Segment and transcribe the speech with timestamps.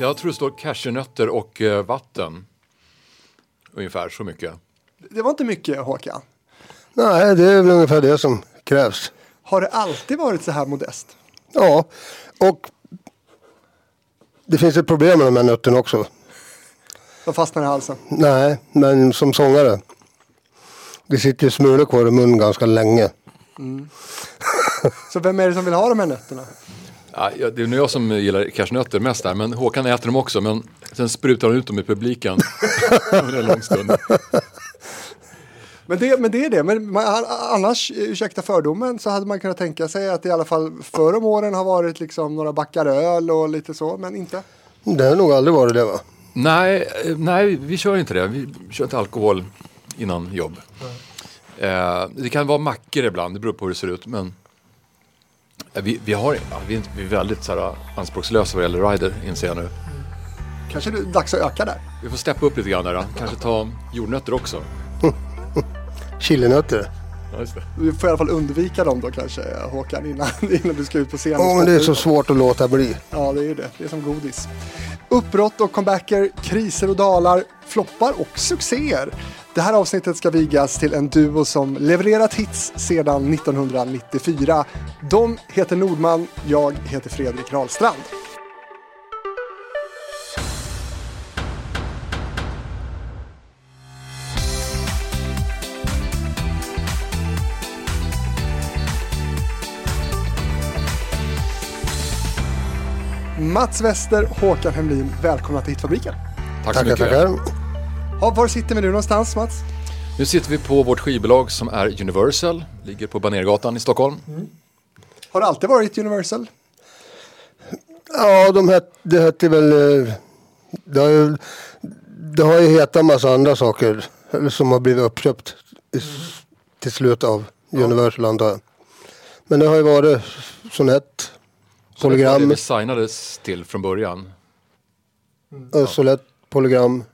[0.00, 2.46] Jag tror det står cashewnötter och eh, vatten.
[3.72, 4.54] Ungefär så mycket.
[5.10, 6.20] Det var inte mycket Håkan.
[6.92, 9.12] Nej, det är väl ungefär det som krävs.
[9.42, 11.16] Har det alltid varit så här modest?
[11.52, 11.84] Ja,
[12.40, 12.70] och
[14.46, 16.06] det finns ett problem med de här nötterna också.
[17.24, 17.96] De fastnar i halsen.
[18.08, 19.80] Nej, men som sångare.
[21.06, 23.10] Det sitter ju smulor kvar i munnen ganska länge.
[25.12, 26.44] Så vem är det som vill ha de här nötterna?
[27.18, 30.40] Ja, det är nog jag som gillar cashewnötter mest där, men Håkan äter dem också.
[30.40, 32.38] Men sen sprutar han ut dem i publiken
[33.12, 33.90] under en lång stund.
[35.86, 36.62] Men det, men det är det.
[36.62, 40.44] Men man, annars, ursäkta fördomen, så hade man kunnat tänka sig att det i alla
[40.44, 44.42] fall förr om åren har varit liksom några backar öl och lite så, men inte.
[44.84, 46.00] Det har nog aldrig varit det va?
[46.32, 48.26] Nej, eh, nej, vi kör inte det.
[48.26, 49.44] Vi kör inte alkohol
[49.96, 50.56] innan jobb.
[51.58, 54.06] Eh, det kan vara mackor ibland, det beror på hur det ser ut.
[54.06, 54.34] Men
[55.74, 56.36] vi, vi, har,
[56.68, 59.68] vi, är inte- vi är väldigt så här, anspråkslösa vad gäller rider, inser jag nu.
[60.72, 61.80] Kanske det är dags att öka där.
[62.02, 62.94] Vi får steppa upp lite grann där.
[62.94, 63.04] då.
[63.18, 64.62] Kanske ta jordnötter också.
[66.20, 66.90] Chilinötter.
[67.38, 67.44] Ja.
[67.78, 70.28] Vi får i alla fall undvika dem då kanske, Håkan, innan,
[70.64, 71.32] innan du ska ut på scen.
[71.32, 72.96] Ja, men det är så svårt att låta bli.
[73.10, 73.68] Ja, det är ju det.
[73.78, 74.48] Det är som godis.
[75.08, 79.10] Uppbrott och comebacker, kriser och dalar, floppar och succéer.
[79.58, 84.64] Det här avsnittet ska vigas till en duo som levererat hits sedan 1994.
[85.10, 87.96] De heter Nordman, jag heter Fredrik Rahlstrand.
[103.38, 106.14] Mats Wester, Håkan Hemlin, välkomna till Hitfabriken.
[106.64, 106.98] Tack så Tackar, mycket.
[106.98, 107.57] tackar.
[108.20, 109.52] Ja, var sitter vi nu någonstans, Mats?
[110.18, 112.64] Nu sitter vi på vårt skivbolag som är Universal.
[112.84, 114.16] Ligger på Banergatan i Stockholm.
[115.30, 116.46] Har det alltid varit Universal?
[118.12, 119.72] Ja, de het, det hette väl...
[120.06, 120.12] eh,
[120.84, 121.36] Det har ju,
[122.36, 124.04] det har ju hetat massa andra saker
[124.50, 125.54] som har blivit uppköpt
[125.96, 126.00] i,
[126.78, 128.60] till slut av Universal antar jag.
[129.46, 130.22] Men det har ju varit
[130.72, 131.04] Sonett,
[131.96, 134.32] Så det var det Polygram, vi signades till från början.
[135.72, 135.86] ja.
[135.86, 137.04] Solett, Polygram.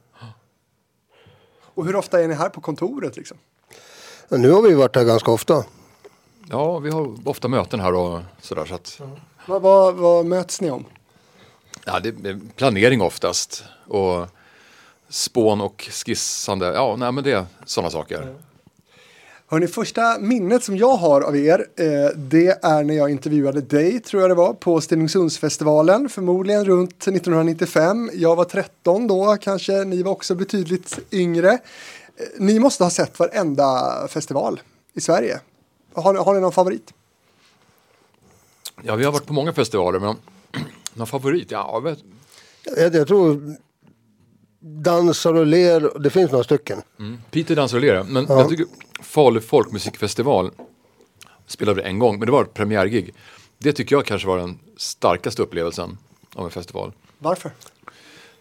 [1.74, 3.36] Och hur ofta är ni här på kontoret liksom?
[4.28, 5.64] Ja, nu har vi varit här ganska ofta.
[6.50, 8.64] Ja, vi har ofta möten här och sådär.
[8.64, 9.00] Så att,
[9.46, 10.84] Vad, vad, vad möts ni om?
[11.84, 13.64] ja, det är planering oftast.
[13.88, 14.26] Och
[15.08, 16.66] spån och skissande.
[16.66, 18.34] Ja, nej, men det är sådana saker.
[19.46, 24.00] Hörni, första minnet som jag har av er, eh, det är när jag intervjuade dig,
[24.00, 28.10] tror jag det var, på Stenungsundsfestivalen, förmodligen runt 1995.
[28.14, 31.50] Jag var 13 då, kanske ni var också betydligt yngre.
[31.50, 31.58] Eh,
[32.38, 34.60] ni måste ha sett varenda festival
[34.94, 35.40] i Sverige.
[35.94, 36.94] Har, har ni någon favorit?
[38.82, 40.16] Ja, vi har varit på många festivaler, men
[40.94, 41.50] någon favorit?
[41.50, 41.98] Ja, jag vet.
[42.76, 43.56] Jag, jag tror
[44.66, 46.82] Dansar och ler, det finns några stycken.
[47.30, 48.02] Peter dansar och ler.
[48.02, 48.66] Men jag tycker
[49.02, 50.50] Falu folkmusikfestival
[51.46, 53.14] spelade vi en gång, men det var ett premiärgig.
[53.58, 55.98] Det tycker jag kanske var den starkaste upplevelsen
[56.34, 56.92] av en festival.
[57.18, 57.50] Varför?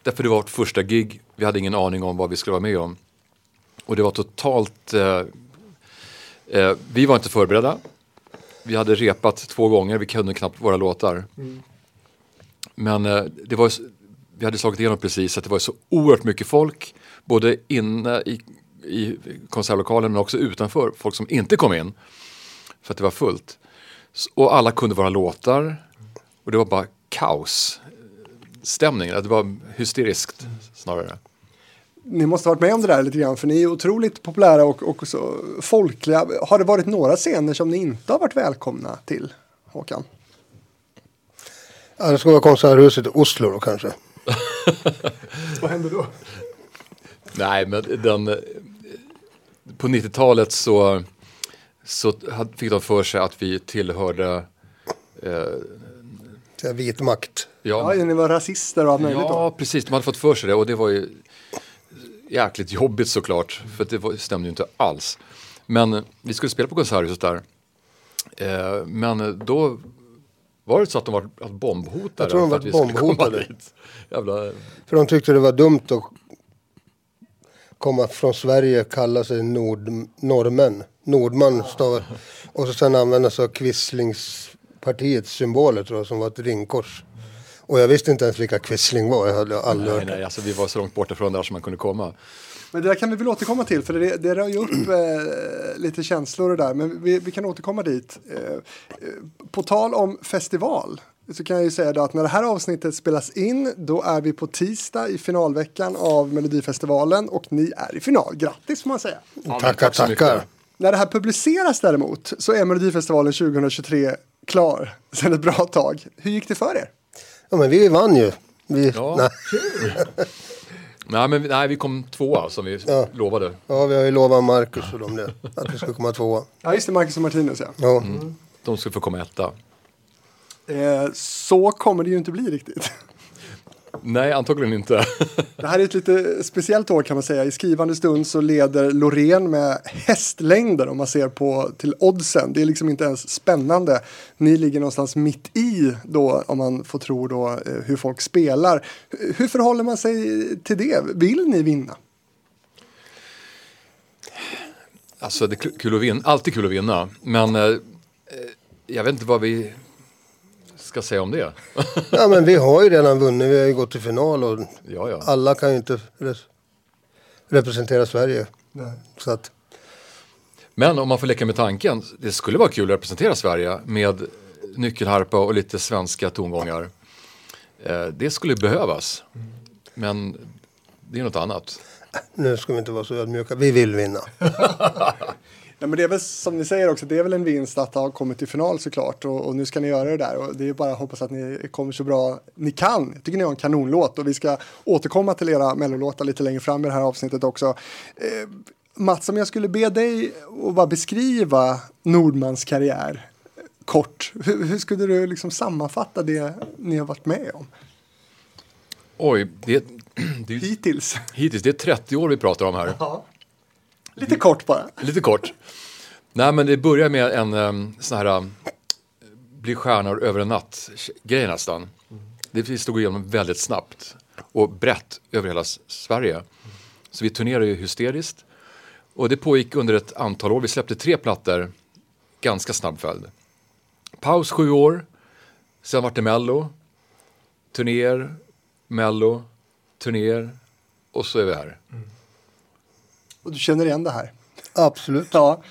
[0.04, 2.62] Därför det var vårt första gig, vi hade ingen aning om vad vi skulle vara
[2.62, 2.98] med om.
[3.86, 5.22] Och det var totalt, eh,
[6.48, 7.78] eh, vi var inte förberedda.
[8.64, 11.24] Vi hade repat två gånger, vi kunde knappt våra låtar.
[12.76, 13.72] Men eh, det var,
[14.44, 16.96] vi hade slagit igenom precis att det var så oerhört mycket folk,
[17.26, 18.42] både inne i,
[18.84, 19.18] i
[19.50, 21.94] konsertlokalen men också utanför, folk som inte kom in.
[22.82, 23.58] För att det var fullt.
[24.34, 25.84] Och alla kunde våra låtar.
[26.44, 27.80] Och det var bara kaos
[28.64, 31.18] stämningen, att det var hysteriskt snarare.
[32.04, 34.66] Ni måste ha varit med om det där lite grann, för ni är otroligt populära
[34.66, 36.28] och, och så folkliga.
[36.48, 39.34] Har det varit några scener som ni inte har varit välkomna till,
[39.66, 40.04] Håkan?
[41.98, 43.94] Ja, det ska vara Konserthuset i Oslo då kanske.
[45.62, 46.08] Vad händer då?
[47.34, 48.26] Nej, men den,
[49.78, 51.04] på 90-talet så,
[51.84, 54.44] så hade- fick de för sig att vi tillhörde
[55.22, 55.32] eh,
[56.64, 57.48] här, vit makt.
[57.62, 59.58] Ja, ja, ni var rasister och allt möjligt ja, då?
[59.58, 61.10] precis, de hade fått för sig det och det var ju
[62.30, 65.18] jäkligt jobbigt såklart, för det var, stämde ju inte alls.
[65.66, 67.42] Men vi skulle spela på Konserthuset där.
[68.38, 69.80] Eh, men då
[70.64, 73.48] var det så att de var bombhotade Jag tror de var bombhotade.
[74.10, 74.52] Jävla,
[74.86, 76.04] För de tyckte det var dumt att
[77.78, 80.84] komma från Sverige och kalla sig nord, norrmän.
[81.04, 82.04] Nordman stavar.
[82.54, 87.04] Och så sen använda sig av Quislingspartiets symboler tror jag som var ett ringkors.
[87.62, 89.28] Och jag visste inte ens vilka Quisling var.
[89.28, 90.08] Jag hade aldrig nej, hört.
[90.08, 92.14] nej, alltså vi var så långt borta från där som man kunde komma.
[92.74, 95.82] Men det där kan vi väl återkomma till, för det, det rör ju upp eh,
[95.82, 96.74] lite känslor och det där.
[96.74, 98.20] Men vi, vi kan återkomma dit.
[98.32, 98.58] Eh,
[99.52, 101.02] på tal om festival,
[101.34, 104.22] så kan jag ju säga då att när det här avsnittet spelas in då är
[104.22, 108.36] vi på tisdag i finalveckan av Melodifestivalen och ni är i final.
[108.36, 109.18] Grattis får man säga.
[109.34, 110.46] Ja, tackar.
[110.78, 114.16] När det här publiceras däremot så är Melodifestivalen 2023
[114.48, 116.08] klar sedan ett bra tag.
[116.18, 116.90] Hur gick det för er?
[117.50, 118.32] Ja, men vi vann ju.
[118.68, 119.30] Vi, Ja.
[121.06, 123.08] Nej, men, nej, vi kom tvåa som vi Ja.
[123.14, 123.52] lovade.
[123.68, 125.34] ja, vi har ju lovat Marcus och dem det.
[125.56, 126.44] Att vi ska komma tvåa.
[126.62, 127.68] Ja, just det, Marcus och Martinus ja.
[127.78, 128.04] Ja.
[128.64, 129.52] De skulle få komma etta.
[130.68, 132.92] Eh, så kommer det ju inte bli riktigt.
[134.06, 135.06] Nej, antagligen inte.
[135.56, 137.46] Det här är ett lite speciellt år kan man säga.
[137.46, 142.54] I skrivande stund så leder Loreen med hästlängder om man ser på till oddsen.
[142.54, 144.02] Det är liksom inte ens spännande.
[144.38, 148.86] Ni ligger någonstans mitt i då om man får tro då eh, hur folk spelar.
[149.38, 150.16] Hur förhåller man sig
[150.64, 151.04] till det?
[151.16, 151.96] Vill ni vinna?
[155.20, 156.22] Alltså, det är kul- kul att vinna.
[156.24, 157.10] Alltid kul att vinna.
[157.22, 157.72] Men eh, eh,
[158.88, 159.74] jag vet inte vad vi
[160.94, 161.54] ska säga om det.
[162.12, 163.48] ja, men vi har ju redan vunnit.
[163.52, 165.20] Vi har ju gått till final och ja, ja.
[165.26, 166.46] alla kan ju inte res-
[167.50, 168.48] representera Sverige.
[169.18, 169.52] Så att,
[170.76, 174.22] Men om man får leka med tanken, det skulle vara kul att representera Sverige med
[174.76, 176.90] nyckelharpa och lite svenska tongångar.
[177.84, 179.24] Eh, det skulle behövas.
[179.94, 180.38] Men
[181.12, 181.80] det är något annat.
[182.34, 183.56] nu ska vi inte vara så ödmjuka.
[183.56, 184.20] Vi vill vinna.
[185.84, 187.96] Ja, men det är väl som ni säger också, det är väl en vinst att
[187.96, 190.70] ha kommit till final såklart och, och nu ska ni göra det där och det
[190.70, 193.12] är bara att hoppas att ni kommer så bra ni kan.
[193.14, 196.60] Jag tycker ni har en kanonlåt och vi ska återkomma till era mellolåtar lite längre
[196.60, 197.66] fram i det här avsnittet också.
[198.16, 198.50] Eh,
[198.96, 200.32] Mats, om jag skulle be dig
[200.68, 203.30] att bara beskriva Nordmans karriär
[203.86, 207.68] kort, hur, hur skulle du liksom sammanfatta det ni har varit med om
[209.18, 209.86] Oj, det,
[210.48, 211.16] det är, hittills?
[211.34, 212.94] hittills det är 30 år vi pratar om här.
[213.00, 213.26] Ja.
[214.16, 214.90] Lite kort bara.
[215.02, 215.54] Lite kort.
[216.34, 218.56] Nej, men det börjar med en um, sån här um,
[219.60, 221.90] bli stjärnor över en natt-grej nästan.
[222.52, 224.16] Det slog igenom väldigt snabbt
[224.52, 226.42] och brett över hela Sverige.
[227.12, 228.46] Så vi turnerade ju hysteriskt.
[229.14, 230.62] Och det pågick under ett antal år.
[230.62, 231.72] Vi släppte tre plattor,
[232.42, 233.26] ganska snabb följd.
[234.20, 235.06] Paus sju år,
[235.82, 236.70] sen vart det Mello,
[237.72, 238.36] turnéer,
[238.88, 239.44] Mello,
[239.98, 240.50] turnéer
[241.12, 241.78] och så är vi här.
[243.44, 244.32] Och du känner igen det här?
[244.74, 245.28] Absolut.
[245.32, 245.62] Ja.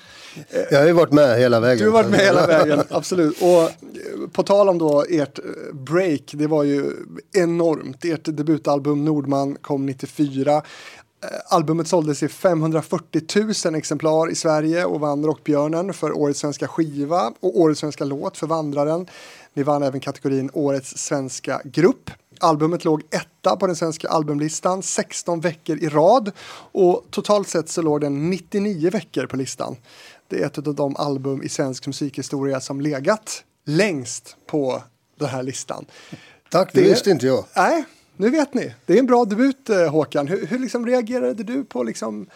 [0.71, 1.77] Jag har ju varit med hela vägen.
[1.77, 3.41] Du har varit med hela vägen, absolut.
[3.41, 3.69] Och eh,
[4.31, 6.91] på tal om då ert eh, break, det var ju
[7.33, 8.05] enormt.
[8.05, 10.55] Ert debutalbum Nordman kom 94.
[10.55, 10.61] Eh,
[11.49, 13.21] Albumet såldes i 540
[13.65, 18.37] 000 exemplar i Sverige och vann Rockbjörnen för Årets svenska skiva och Årets svenska låt
[18.37, 19.07] för Vandraren.
[19.53, 22.11] Ni vann även kategorin Årets svenska grupp.
[22.39, 26.31] Albumet låg etta på den svenska albumlistan 16 veckor i rad
[26.71, 29.75] och totalt sett så låg den 99 veckor på listan.
[30.27, 34.83] Det är ett av de album i svensk musikhistoria som legat längst på
[35.19, 35.85] den här listan.
[36.49, 37.45] Tack, det Det- visste inte jag.
[37.55, 37.83] Nej,
[38.17, 38.73] nu vet ni.
[38.85, 40.27] Det är en bra debut eh, Håkan.
[40.27, 42.27] Hur, hur liksom reagerade du på liksom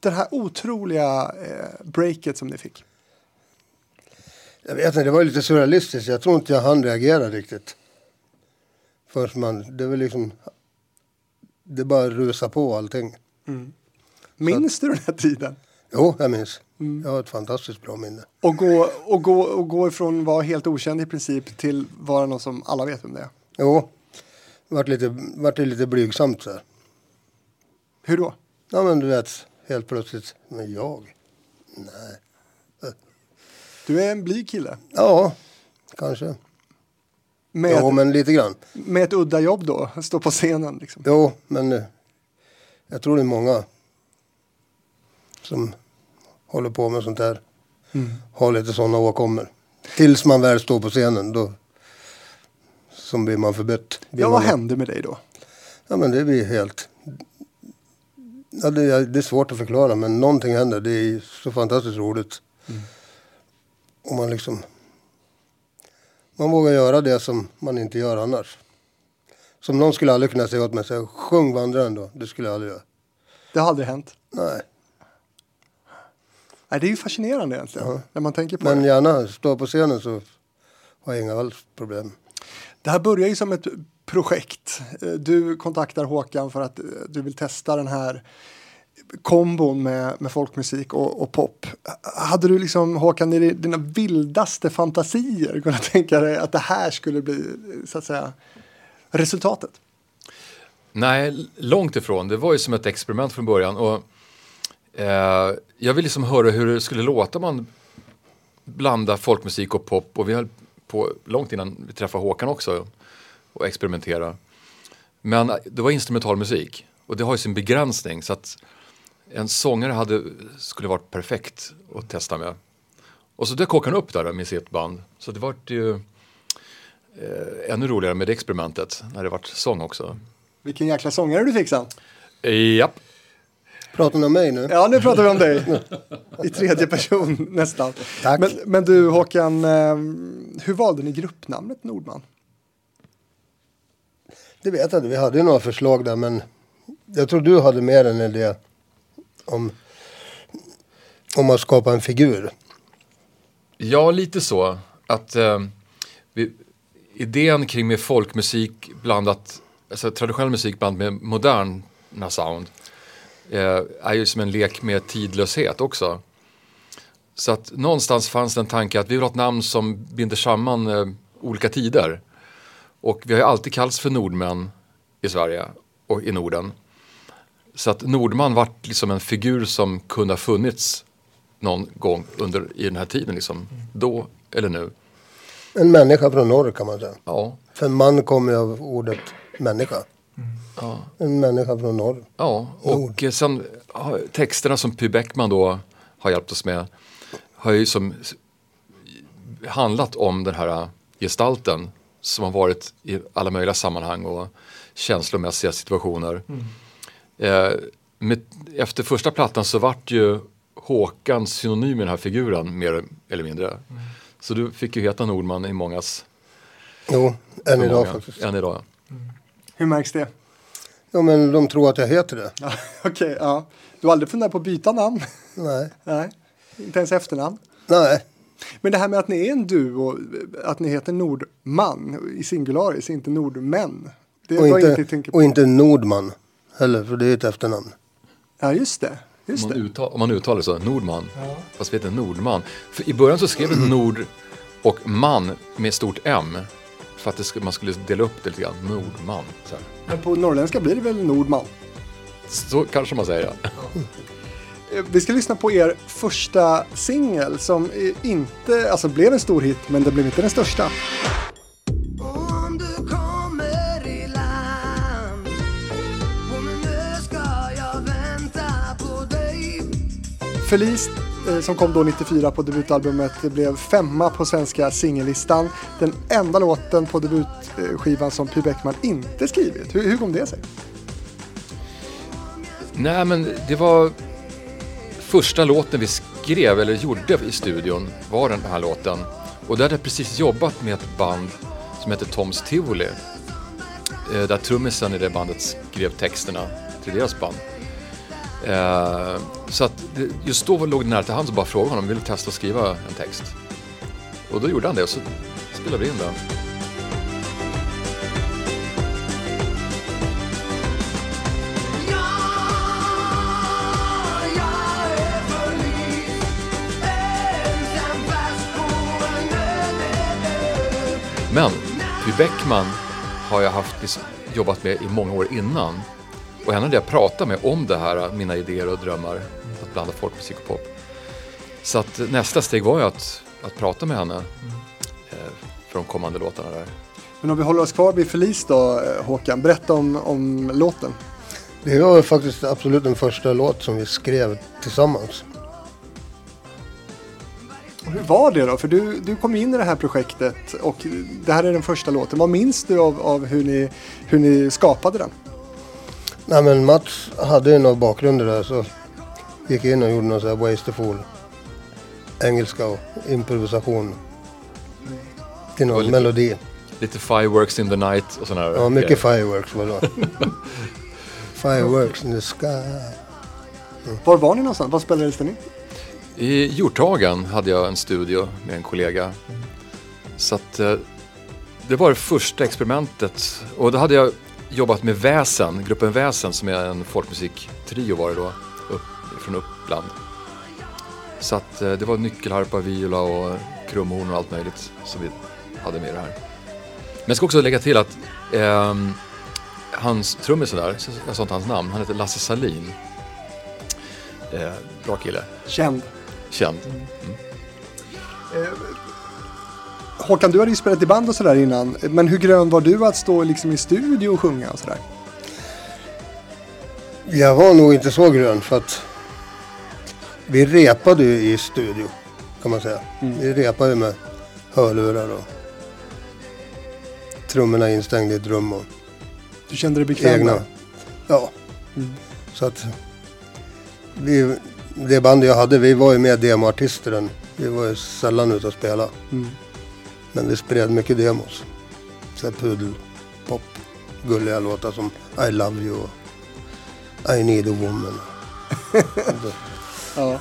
[0.00, 2.84] det här otroliga eh, breaket som ni fick?
[4.62, 6.08] Jag vet inte, det var lite surrealistiskt.
[6.08, 7.76] Jag tror inte jag hann reagera riktigt.
[9.12, 10.32] Först man, det var liksom...
[11.62, 13.16] Det bara rusa på allting.
[14.36, 15.56] Minns du den här tiden?
[15.92, 16.60] Jo, jag minns.
[17.04, 18.24] Jag har ett fantastiskt bra minne.
[18.40, 22.40] Och gå, och gå, och gå ifrån vara helt okänd i princip till vara någon
[22.40, 23.28] som alla vet vem det är.
[23.58, 23.88] Jo,
[24.68, 26.62] vart lite, vart det lite blygsamt så här.
[28.02, 28.34] Hur då?
[28.70, 31.16] Ja men du vet, helt plötsligt, men jag?
[31.76, 32.16] Nej.
[33.86, 34.78] Du är en blyg kille.
[34.90, 35.34] Ja,
[35.96, 36.34] kanske.
[37.52, 38.54] Med, Jo, men lite grann.
[38.72, 40.78] med ett udda jobb då, stå på scenen.
[40.80, 41.02] Liksom.
[41.06, 41.82] Jo, men eh,
[42.86, 43.64] jag tror det är många
[45.42, 45.74] som
[46.46, 47.40] håller på med sånt här.
[48.34, 49.48] Har lite sådana åkommor.
[49.96, 51.52] Tills man väl står på scenen, då
[52.92, 54.00] som blir man förbött.
[54.10, 55.18] Blir Ja, vad man- hände med dig då?
[55.88, 56.88] Ja, men det blir helt...
[58.50, 60.80] Ja, det, är- det är svårt att förklara, men någonting händer.
[60.80, 62.42] Det är så fantastiskt roligt.
[64.02, 64.58] Och man liksom...
[66.36, 68.58] Man vågar göra det som man inte gör annars.
[69.60, 72.10] Som någon skulle aldrig kunna säga åt mig, sjung vandraren då.
[72.14, 72.82] Det skulle jag aldrig göra.
[73.52, 74.16] Det har aldrig hänt.
[74.30, 74.62] Nej,
[76.72, 78.00] Nej, det är ju fascinerande egentligen.
[78.12, 78.88] När man tänker på men det.
[78.88, 80.20] gärna stå på scenen så
[81.04, 82.12] har jag inga alls problem.
[82.82, 83.66] Det här börjar ju som ett
[84.06, 84.80] projekt.
[85.18, 88.22] Du kontaktar Håkan för att du vill testa den här
[89.22, 91.66] kombon med, med folkmusik och, och pop.
[92.16, 97.22] Hade du liksom, Håkan, i dina vildaste fantasier kunnat tänka dig att det här skulle
[97.22, 97.44] bli,
[97.86, 98.32] så att säga,
[99.10, 99.70] resultatet?
[100.92, 102.28] Nej, långt ifrån.
[102.28, 103.76] Det var ju som ett experiment från början.
[103.76, 104.02] Och,
[105.00, 107.66] eh, jag vill liksom höra hur det skulle låta om man
[108.64, 110.18] blandar folkmusik och pop.
[110.18, 110.48] Och vi höll
[110.86, 112.86] på långt innan vi träffade Håkan också
[113.52, 114.36] och experimentera.
[115.20, 118.58] Men det var instrumental musik och det har ju sin begränsning så att
[119.34, 120.22] en sångare hade,
[120.58, 122.54] skulle varit perfekt att testa med.
[123.36, 125.02] Och så dök Håkan upp där med sitt band.
[125.18, 125.98] Så det var ju eh,
[127.68, 130.18] ännu roligare med det experimentet när det vart sång också.
[130.62, 131.86] Vilken jäkla sångare du fick sen.
[132.76, 133.00] Japp.
[133.94, 134.68] Pratar ni om mig nu?
[134.70, 135.80] Ja, nu pratar vi om dig.
[136.44, 137.92] I tredje person nästan.
[138.22, 138.40] Tack.
[138.40, 139.96] Men, men du Håkan, eh,
[140.62, 142.22] hur valde ni gruppnamnet Nordman?
[144.62, 145.08] Det vet jag inte.
[145.08, 146.42] Vi hade ju några förslag där men
[147.06, 148.54] jag tror du hade mer en idé
[149.44, 149.70] om,
[151.36, 152.50] om att skapa en figur.
[153.76, 154.78] Ja, lite så.
[155.06, 155.60] Att eh,
[156.32, 156.52] vi,
[157.14, 162.66] idén kring med folkmusik blandat, alltså traditionell musik blandat med moderna sound
[163.50, 166.20] eh, är ju som en lek med tidlöshet också.
[167.34, 170.36] Så att någonstans fanns det en tanke att vi vill ha ett namn som binder
[170.36, 171.06] samman eh,
[171.40, 172.20] olika tider.
[173.00, 174.70] Och vi har ju alltid kallats för nordmän
[175.20, 175.64] i Sverige
[176.06, 176.72] och i Norden.
[177.74, 181.04] Så att Nordman vart liksom en figur som kunde ha funnits
[181.60, 183.34] någon gång under, i den här tiden.
[183.34, 183.68] Liksom.
[183.92, 184.90] Då eller nu.
[185.74, 187.14] En människa från norr kan man säga.
[187.24, 189.18] Ja, För man kommer ju av ordet
[189.58, 189.96] människa.
[190.80, 192.24] ja, En människa från norr.
[192.36, 192.66] ja.
[192.82, 193.62] och eh, sen
[194.32, 195.78] texterna som Py Bäckman då
[196.18, 196.86] har hjälpt oss med
[197.54, 198.14] har ju som
[199.66, 200.88] handlat om den här
[201.20, 204.48] gestalten som har varit i alla möjliga sammanhang och
[204.94, 206.42] känslomässiga situationer.
[207.42, 207.70] Eh,
[208.18, 208.40] med,
[208.76, 210.38] efter första plattan så vart ju
[210.74, 213.78] Håkan synonym med den här figuren mer eller mindre.
[214.40, 216.24] Så du fick ju heta Nordman i mångas
[217.10, 217.34] Jo,
[217.66, 218.12] än idag många.
[218.12, 218.42] faktiskt.
[218.42, 218.82] Än idag.
[219.76, 220.26] Hur märks det?
[221.10, 222.50] Ja men de tror att jag heter det.
[222.60, 222.72] Ja,
[223.04, 223.64] Okej, ja.
[224.00, 225.20] Du har aldrig funderat på att byta namn?
[225.54, 225.90] Nej.
[226.04, 226.30] Nej,
[226.76, 227.58] inte ens efternamn.
[227.86, 228.24] Nej.
[228.80, 230.18] Men det här med att ni är en duo,
[230.64, 234.10] att ni heter Nordman i singularis, inte Nordmän.
[234.48, 235.36] Det Och var inget inte, jag tänkte på.
[235.36, 236.32] och inte Nordman
[236.78, 237.92] heller för det är ett efternamn.
[238.60, 239.18] Ja, just det.
[239.46, 239.84] Just Om man, det.
[239.84, 241.28] uttal, om man uttalar det så, Nordman.
[241.76, 242.62] Fast vi heter Nordman.
[242.92, 244.24] För I början så skrev vi Nord
[244.82, 246.58] och man med stort M.
[247.16, 248.74] För att det skulle, man skulle dela upp det lite grann.
[248.88, 249.44] Nordman.
[249.64, 249.84] Så, här.
[250.06, 251.64] Men på norrländska blir det väl Nordman?
[252.48, 253.52] så kanske man säger.
[253.62, 253.68] Ja.
[254.92, 259.60] Eh, Vi ska lyssna på er första singel som eh, inte, alltså blev en stor
[259.60, 260.90] hit, men det blev inte den största.
[270.72, 271.10] Felice,
[271.48, 275.68] eh, som kom då 94 på debutalbumet, det blev femma på svenska singellistan.
[275.98, 279.94] Den enda låten på debutskivan som Py Bäckman inte skrivit.
[279.94, 280.58] Hur, hur kom det sig?
[282.92, 284.10] Nej men det var
[285.18, 289.18] första låten vi skrev eller gjorde i studion var den här låten.
[289.66, 291.48] Och där hade jag precis jobbat med ett band
[292.02, 293.08] som heter Toms Tivoli.
[294.34, 296.66] Eh, där trummisen i det bandet skrev texterna
[297.04, 297.56] till deras band.
[298.66, 299.36] Eh,
[299.68, 300.04] så att
[300.44, 302.54] just då låg det nära till hands att bara fråga honom, vill du testa att
[302.54, 303.42] skriva en text?
[304.50, 305.20] Och då gjorde han det och så
[305.74, 306.34] spelade vi in den.
[321.54, 321.70] Men
[322.24, 322.86] Py Bäckman
[323.50, 324.22] har jag haft, liksom
[324.54, 325.94] jobbat med i många år innan.
[326.66, 329.36] Och henne hade jag pratat med om det här, mina idéer och drömmar.
[329.82, 330.88] Att blanda folkmusik och pop.
[331.82, 334.34] Så att nästa steg var ju att, att prata med henne.
[335.30, 335.36] Eh,
[335.88, 336.86] för de kommande låtarna där.
[337.40, 339.62] Men om vi håller oss kvar vid Felice då, eh, Håkan.
[339.62, 341.12] Berätta om, om låten.
[341.84, 345.44] Det var faktiskt absolut den första låt som vi skrev tillsammans.
[348.04, 348.76] Hur var det då?
[348.76, 350.96] För du, du kom in i det här projektet och
[351.46, 352.38] det här är den första låten.
[352.38, 353.88] Vad minns du av, av hur, ni,
[354.26, 355.30] hur ni skapade den?
[356.46, 358.84] Nej men Mats hade ju några bakgrunder där så
[359.68, 361.18] gick in och gjorde någon sån här wasteful
[362.44, 364.14] engelska och improvisation
[365.76, 366.56] till någon lite- melodi.
[366.98, 370.08] Lite Fireworks in the night och sådana Ja, mycket fireworks var det.
[371.54, 372.66] fireworks in the sky.
[374.24, 374.92] Var var ni någonstans?
[374.92, 375.56] Var spelades den in?
[376.36, 379.32] I Hjorthagen hade jag en studio med en kollega.
[380.36, 380.94] Så att eh,
[381.88, 383.64] det var det första experimentet.
[383.76, 384.32] Och då hade jag
[384.74, 388.52] jobbat med Väsen, gruppen Väsen som är en folkmusiktrio var det då,
[388.90, 389.02] upp,
[389.42, 390.06] från Uppland.
[391.40, 393.58] Så att eh, det var nyckelharpa, viola och
[393.90, 395.30] krumhorn och allt möjligt som vi
[395.82, 396.34] hade med i det här.
[397.14, 398.18] Men jag ska också lägga till att
[398.52, 399.12] ehm,
[399.92, 402.92] hans trummisen där, jag sa inte hans namn, han heter Lasse Salin.
[404.52, 404.72] Eh,
[405.04, 406.02] bra kille, Känd.
[406.50, 406.78] känd.
[410.22, 411.96] Håkan, du hade ju spelat i band och sådär innan.
[412.00, 414.96] Men hur grön var du att stå liksom i studio och sjunga och sådär?
[417.30, 419.02] Jag var nog inte så grön för att
[420.46, 422.06] vi repade ju i studio
[422.62, 423.00] kan man säga.
[423.40, 424.14] Vi repade ju med
[424.72, 425.44] hörlurar och
[427.48, 428.82] trummorna instängda i ett rum och
[429.70, 430.52] Du kände dig bekväm egna.
[430.52, 430.62] där?
[431.26, 431.50] Ja.
[432.54, 432.84] Så att
[434.22, 434.56] vi,
[434.94, 438.66] det band jag hade, vi var ju mer demoartister än, vi var ju sällan ute
[438.66, 439.08] och spela.
[439.32, 439.48] Mm.
[440.32, 441.64] Men vi spred mycket demos.
[442.34, 443.62] Så här pudelpop,
[444.22, 445.10] gulliga låtar som
[445.48, 448.20] I Love You och I Need a Woman.
[450.16, 450.38] Ja.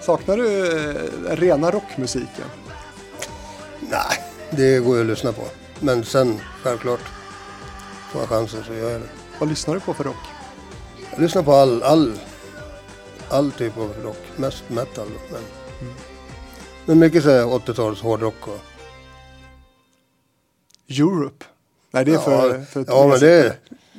[0.00, 2.44] Saknar du eh, rena rockmusiken?
[3.80, 5.42] Nej, det går ju att lyssna på.
[5.80, 7.00] Men sen, självklart,
[8.12, 9.08] får jag chansen så gör jag det.
[9.38, 10.16] Vad lyssnar du på för rock?
[11.10, 12.12] Jag lyssnar på all, all,
[13.28, 14.18] all typ av rock.
[14.36, 15.08] Mest metal.
[15.32, 15.42] Men,
[16.84, 18.60] men mycket så här 80-tals hårdrock och...
[20.88, 21.44] Europe?
[21.90, 22.54] Nej, det är för...
[22.54, 23.54] ja, för ja, men det är...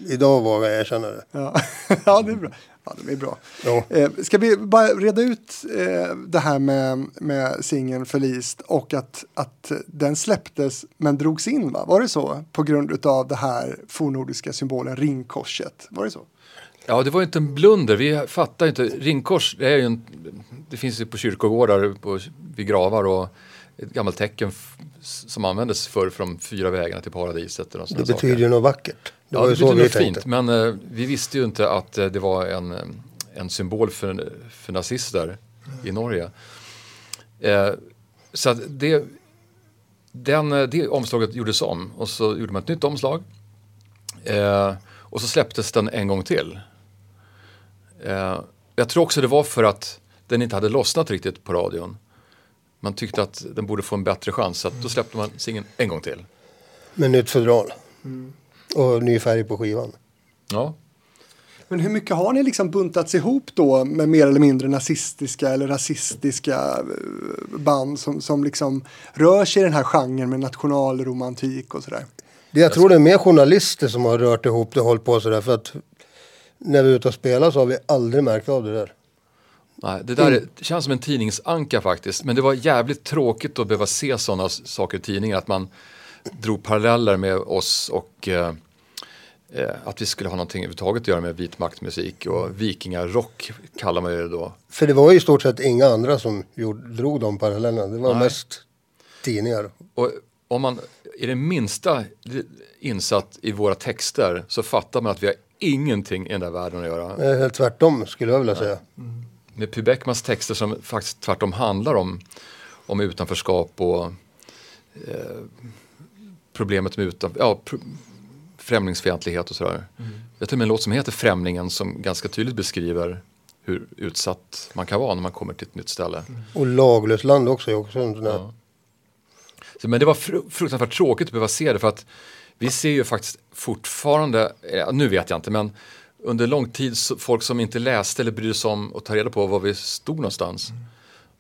[0.08, 1.24] Idag vågar jag erkänna det.
[1.32, 1.62] Ja.
[2.06, 2.50] ja, det är bra.
[2.84, 3.38] Ja, de är bra.
[3.66, 3.84] Ja.
[3.90, 9.26] Eh, ska vi bara reda ut eh, det här med, med singeln Förlist och att,
[9.34, 11.86] att den släpptes men drogs in, va?
[11.86, 12.44] Var det så?
[12.52, 15.88] På grund av det här fornordiska symbolen ringkorset.
[15.90, 16.22] Var det så?
[16.86, 17.96] Ja, det var ju inte en blunder.
[17.96, 18.84] Vi fattar inte.
[18.84, 20.02] Ringkors, det, är ju en,
[20.70, 22.20] det finns ju på kyrkogårdar, på,
[22.56, 23.28] vid gravar och
[23.82, 24.52] ett gammalt tecken
[25.02, 27.76] som användes förr för de fyra vägarna till paradiset.
[27.76, 29.04] Och Det betyder ju något vackert.
[29.04, 30.26] Det ja, var det betyder något fint.
[30.26, 32.80] Men eh, vi visste ju inte att eh, det var en, eh,
[33.34, 35.38] en symbol för, för nazister
[35.84, 36.30] i Norge.
[37.40, 37.70] Eh,
[38.34, 39.04] så det,
[40.12, 43.24] den, eh, det omslaget gjordes om och så gjorde man ett nytt omslag.
[44.24, 46.60] Eh, och så släpptes den en gång till.
[48.76, 51.98] Jag tror också det var för att den inte hade lossnat riktigt på radion.
[52.80, 55.66] Man tyckte att den borde få en bättre chans så att då släppte man singeln
[55.78, 56.26] en gång till.
[56.94, 57.74] Med nytt fodral.
[58.76, 59.92] Och ny färg på skivan.
[60.52, 60.74] Ja,
[61.68, 65.68] Men hur mycket har ni liksom buntats ihop då med mer eller mindre nazistiska eller
[65.68, 71.84] rasistiska eh, band som, som liksom rör sig i den här genren med nationalromantik och
[71.84, 72.06] sådär?
[72.52, 75.20] Det, jag tror det är mer journalister som har rört ihop det och hållit på
[75.20, 75.42] sådär.
[75.42, 75.74] För att
[76.58, 78.94] när vi är ute och spelar så har vi aldrig märkt av det där.
[79.82, 82.24] Nej, det där är, det känns som en tidningsanka faktiskt.
[82.24, 85.38] Men det var jävligt tråkigt att behöva se sådana saker i tidningen.
[85.38, 85.68] Att man
[86.24, 88.54] drog paralleller med oss och eh,
[89.54, 94.02] eh, att vi skulle ha någonting överhuvudtaget att göra med vit maktmusik och vikingarock kallar
[94.02, 94.54] man det då.
[94.70, 97.88] För det var ju i stort sett inga andra som gjorde, drog de parallellerna.
[97.88, 98.24] Det var Nej.
[98.24, 98.62] mest
[99.24, 99.70] tidningar.
[99.96, 100.12] Och
[100.48, 100.80] om man
[101.20, 102.04] är det minsta
[102.80, 106.80] insatt i våra texter så fattar man att vi har ingenting i den där världen
[106.80, 107.32] att göra.
[107.32, 108.78] Eh, Helt tvärtom skulle jag vilja säga.
[109.60, 112.20] Med Py Beckmans texter som faktiskt tvärtom handlar om,
[112.86, 114.06] om utanförskap och
[115.08, 115.38] eh,
[116.54, 117.82] problemet med utan, ja, pr-
[118.58, 119.84] främlingsfientlighet och sådär.
[119.98, 120.06] Jag
[120.40, 123.22] har till och med en låt som heter Främlingen som ganska tydligt beskriver
[123.64, 126.24] hur utsatt man kan vara när man kommer till ett nytt ställe.
[126.54, 128.32] Och laglöst land också också en sån där.
[128.32, 128.54] Ja.
[129.82, 132.06] Så, men det var fru- fruktansvärt tråkigt att behöva se det för att
[132.58, 135.72] vi ser ju faktiskt fortfarande, eh, nu vet jag inte, men
[136.24, 139.48] under lång tid folk som inte läste eller brydde sig om att ta reda på
[139.48, 140.72] var vi stod någonstans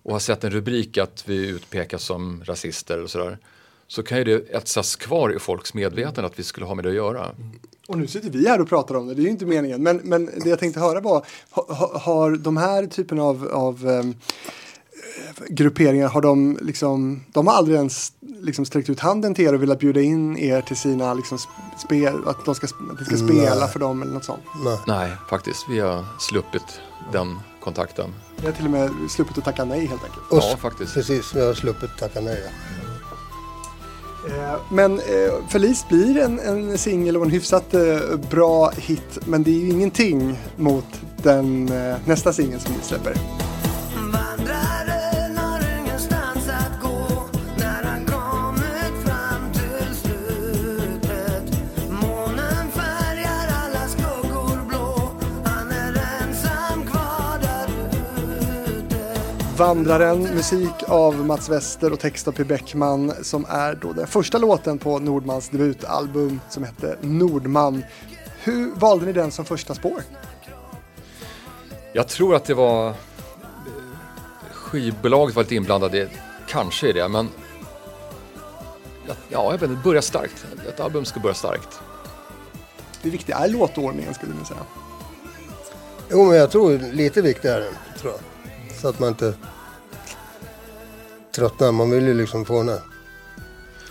[0.04, 3.38] och har sett en rubrik att vi utpekas som rasister och sådär.
[3.88, 6.89] Så kan ju det etsas kvar i folks medvetande att vi skulle ha med det
[6.89, 7.36] att göra.
[7.88, 9.84] Och nu sitter vi här och pratar om det, det är ju inte meningen.
[9.84, 13.89] Men, men det jag tänkte höra var, ha, ha, har de här typen av, av
[13.89, 14.15] ehm, eh,
[15.50, 19.62] grupperingar, har de liksom, de har aldrig ens liksom sträckt ut handen till er och
[19.62, 23.17] velat bjuda in er till sina liksom sp- spel, att de ska, att ni ska
[23.17, 24.43] spela för dem eller något sånt.
[24.65, 24.78] Nej.
[24.88, 26.82] Nej, faktiskt, vi har sluppit
[27.13, 28.13] den kontakten.
[28.39, 30.24] Ni har till och med sluppit att tacka nej helt enkelt.
[30.32, 30.93] Och Ja, faktiskt.
[30.93, 32.43] Precis, vi har sluppit tacka nej.
[32.45, 32.50] ja.
[34.30, 37.82] Eh, Men eh, Felice blir en, en singel och en hyfsat eh,
[38.32, 39.17] bra hit.
[39.26, 40.86] Men det är ju ingenting mot
[41.24, 43.13] den eh, nästa singel som ni släpper.
[59.60, 62.43] Vandraren, musik av Mats Wester och text av P.
[62.43, 67.84] Bäckman som är då den första låten på Nordmans debutalbum som hette Nordman.
[68.43, 70.02] Hur valde ni den som första spår?
[71.93, 72.93] Jag tror att det var eh,
[74.52, 76.10] skivbolaget var lite inblandade,
[76.48, 77.30] kanske i det, men
[79.08, 80.45] ja, ja, jag vet inte, börja starkt.
[80.67, 81.80] Ett album ska börja starkt.
[83.02, 84.65] Det viktiga är låtordningen skulle ni säga.
[86.12, 87.65] Jo, men jag tror lite viktigare,
[87.98, 88.38] tror jag.
[88.82, 89.34] Så att man inte
[91.36, 91.72] tröttnar.
[91.72, 92.80] Man vill ju liksom få den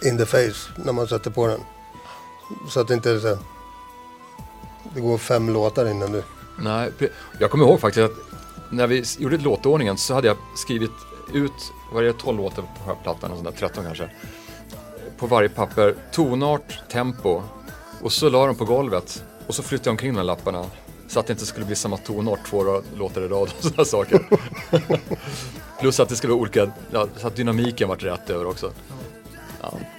[0.03, 1.61] in the face när man sätter på den.
[2.69, 3.39] Så att det inte är så här,
[4.95, 6.23] det går fem låtar innan du...
[6.59, 6.93] Nej,
[7.39, 8.29] jag kommer ihåg faktiskt att
[8.71, 10.91] när vi gjorde låtordningen så hade jag skrivit
[11.33, 14.11] ut, vad är det, 12 låtar på alltså den här plattan, och 13 kanske.
[15.19, 17.43] På varje papper, tonart, tempo.
[18.03, 20.65] Och så la de på golvet och så flyttade jag omkring de här lapparna.
[21.09, 24.29] Så att det inte skulle bli samma tonart två låtar i rad och sådana saker.
[25.81, 28.73] Plus att det skulle vara olika, ja, så att dynamiken vart rätt över också.